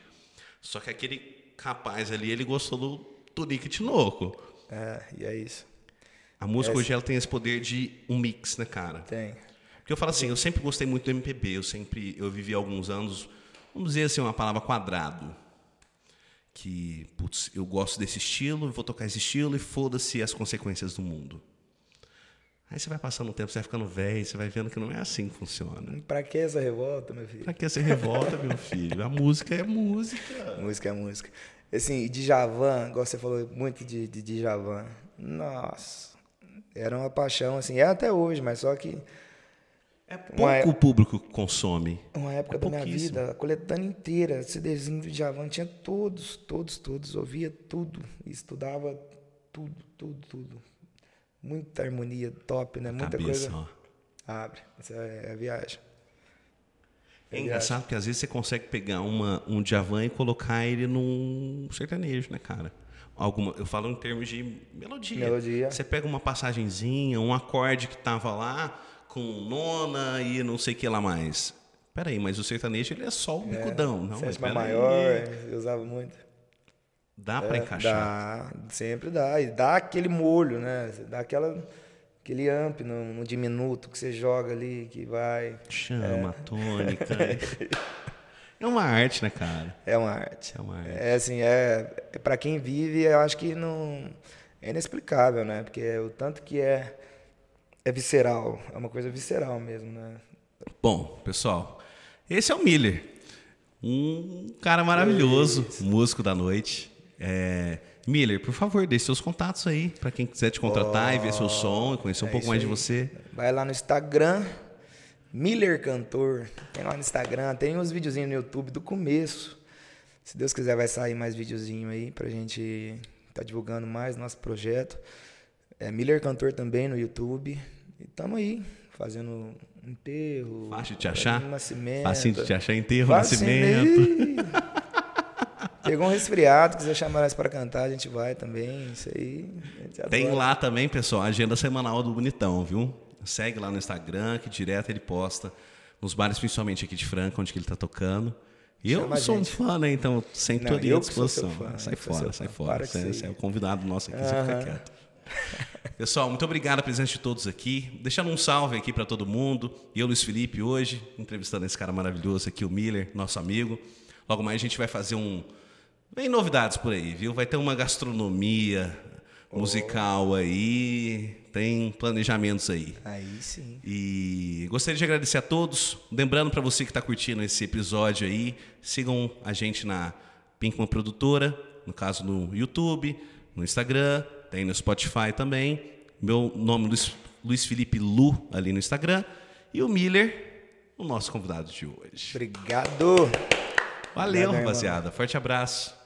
[0.60, 2.98] Só que aquele rapaz ali, ele gostou do
[3.34, 4.36] Tunique Tinoco.
[4.68, 5.64] É, e é isso.
[6.40, 9.00] A música é hoje ela tem esse poder de um mix, né, cara?
[9.00, 9.34] Tem.
[9.78, 12.90] Porque eu falo assim, eu sempre gostei muito do MPB, eu sempre, eu vivi alguns
[12.90, 13.28] anos,
[13.72, 15.34] vamos dizer assim, uma palavra quadrado.
[16.60, 21.02] Que, putz, eu gosto desse estilo, vou tocar esse estilo e foda-se as consequências do
[21.02, 21.40] mundo.
[22.68, 24.90] Aí você vai passando o tempo, você vai ficando velho, você vai vendo que não
[24.90, 26.02] é assim que funciona.
[26.08, 27.44] Pra que essa revolta, meu filho?
[27.44, 29.04] Pra que essa revolta, meu filho?
[29.04, 30.56] A música é música.
[30.60, 31.30] Música é música.
[31.72, 34.84] Assim, Djavan, igual você falou muito de, de Djavan.
[35.16, 36.18] Nossa,
[36.74, 38.98] era uma paixão, assim, é até hoje, mas só que...
[40.08, 42.00] É pouco uma, o público que consome.
[42.14, 46.78] Uma época é da minha vida, a coletânea inteira, CDzinho do Djavan, tinha todos, todos,
[46.78, 48.98] todos, ouvia tudo, estudava
[49.52, 50.62] tudo, tudo, tudo
[51.42, 52.90] muita harmonia top, né?
[52.90, 53.68] Muita Cabeça, coisa.
[54.26, 54.32] Ó.
[54.32, 54.60] Abre.
[54.78, 55.78] Essa é a viagem.
[57.30, 60.86] É, é engraçado que às vezes você consegue pegar uma, um Djavan e colocar ele
[60.86, 62.72] num sertanejo, né, cara?
[63.16, 65.24] Alguma, eu falo em termos de melodia.
[65.24, 65.70] Melodia.
[65.70, 70.76] Você pega uma passagenzinha, um acorde que tava lá com nona e não sei o
[70.76, 71.54] que lá mais.
[71.94, 74.20] Peraí, mas o sertanejo ele é só o é, bicudão, não?
[74.20, 76.16] Mas maior, eu usava muito.
[77.16, 78.52] Dá para é, encaixar?
[78.54, 79.40] Dá, sempre dá.
[79.40, 80.92] E dá aquele molho, né?
[81.08, 81.66] Dá aquela,
[82.22, 85.58] aquele amp no, no diminuto que você joga ali, que vai.
[85.68, 86.42] Chama, é.
[86.44, 87.06] tônica.
[88.60, 89.74] é uma arte, né, cara?
[89.84, 90.54] É uma arte.
[90.56, 90.90] É uma arte.
[90.92, 94.08] É assim, é, é para quem vive, eu acho que não.
[94.62, 95.64] É inexplicável, né?
[95.64, 96.96] Porque é o tanto que é,
[97.88, 98.60] é visceral.
[98.72, 100.16] É uma coisa visceral mesmo, né?
[100.82, 101.80] Bom, pessoal,
[102.28, 103.02] esse é o Miller.
[103.82, 106.90] Um cara maravilhoso, músico da noite.
[107.18, 111.18] É, Miller, por favor, deixe seus contatos aí para quem quiser te contratar oh, e
[111.18, 112.66] ver seu som e conhecer um é pouco mais aí.
[112.66, 113.10] de você.
[113.32, 114.44] Vai lá no Instagram,
[115.32, 116.46] Miller Cantor.
[116.72, 119.58] Tem lá no Instagram, tem uns videozinhos no YouTube do começo.
[120.24, 122.60] Se Deus quiser, vai sair mais videozinho aí pra gente
[123.28, 124.98] estar tá divulgando mais nosso projeto.
[125.80, 127.58] É Miller Cantor também no YouTube.
[128.00, 128.62] E tamo aí,
[128.96, 129.54] fazendo
[129.86, 130.68] enterro.
[130.70, 131.40] Fácil de te achar?
[131.40, 132.02] Nascimento.
[132.02, 134.44] Fácil de te achar enterro, nascimento.
[135.82, 138.92] Pegou um resfriado, quiser chamar nós para cantar, a gente vai também.
[138.92, 139.48] Isso aí.
[140.10, 142.94] Tem lá também, pessoal, a agenda semanal do Bonitão, viu?
[143.24, 145.52] Segue lá no Instagram, que direto ele posta.
[146.00, 148.34] Nos bares, principalmente aqui de Franca, onde que ele está tocando.
[148.84, 149.90] E eu sou um fã, né?
[149.90, 151.50] Então, sempre estou à disposição.
[151.50, 152.86] Fã, sai fora, sai fora.
[152.86, 154.92] Você, é o convidado nosso aqui, você fica quieto.
[155.96, 157.98] Pessoal, muito obrigado a presença de todos aqui.
[158.02, 159.74] Deixando um salve aqui para todo mundo.
[159.94, 163.78] E eu, Luiz Felipe, hoje, entrevistando esse cara maravilhoso aqui, o Miller, nosso amigo.
[164.28, 165.42] Logo mais a gente vai fazer um,
[166.14, 167.34] Vem novidades por aí, viu?
[167.34, 168.96] Vai ter uma gastronomia
[169.50, 169.60] oh.
[169.60, 172.94] musical aí, tem planejamentos aí.
[173.04, 173.78] Aí sim.
[173.84, 175.98] E gostaria de agradecer a todos.
[176.10, 180.12] Lembrando para você que está curtindo esse episódio aí, sigam a gente na,
[180.58, 181.56] Pinkman Produtora,
[181.86, 183.16] no caso no YouTube,
[183.54, 185.92] no Instagram, tem no Spotify também.
[186.20, 189.24] Meu nome Luiz, Luiz Felipe Lu ali no Instagram.
[189.72, 192.30] E o Miller, o nosso convidado de hoje.
[192.34, 193.30] Obrigado.
[194.14, 195.10] Valeu, Obrigado, rapaziada.
[195.10, 195.97] Forte abraço.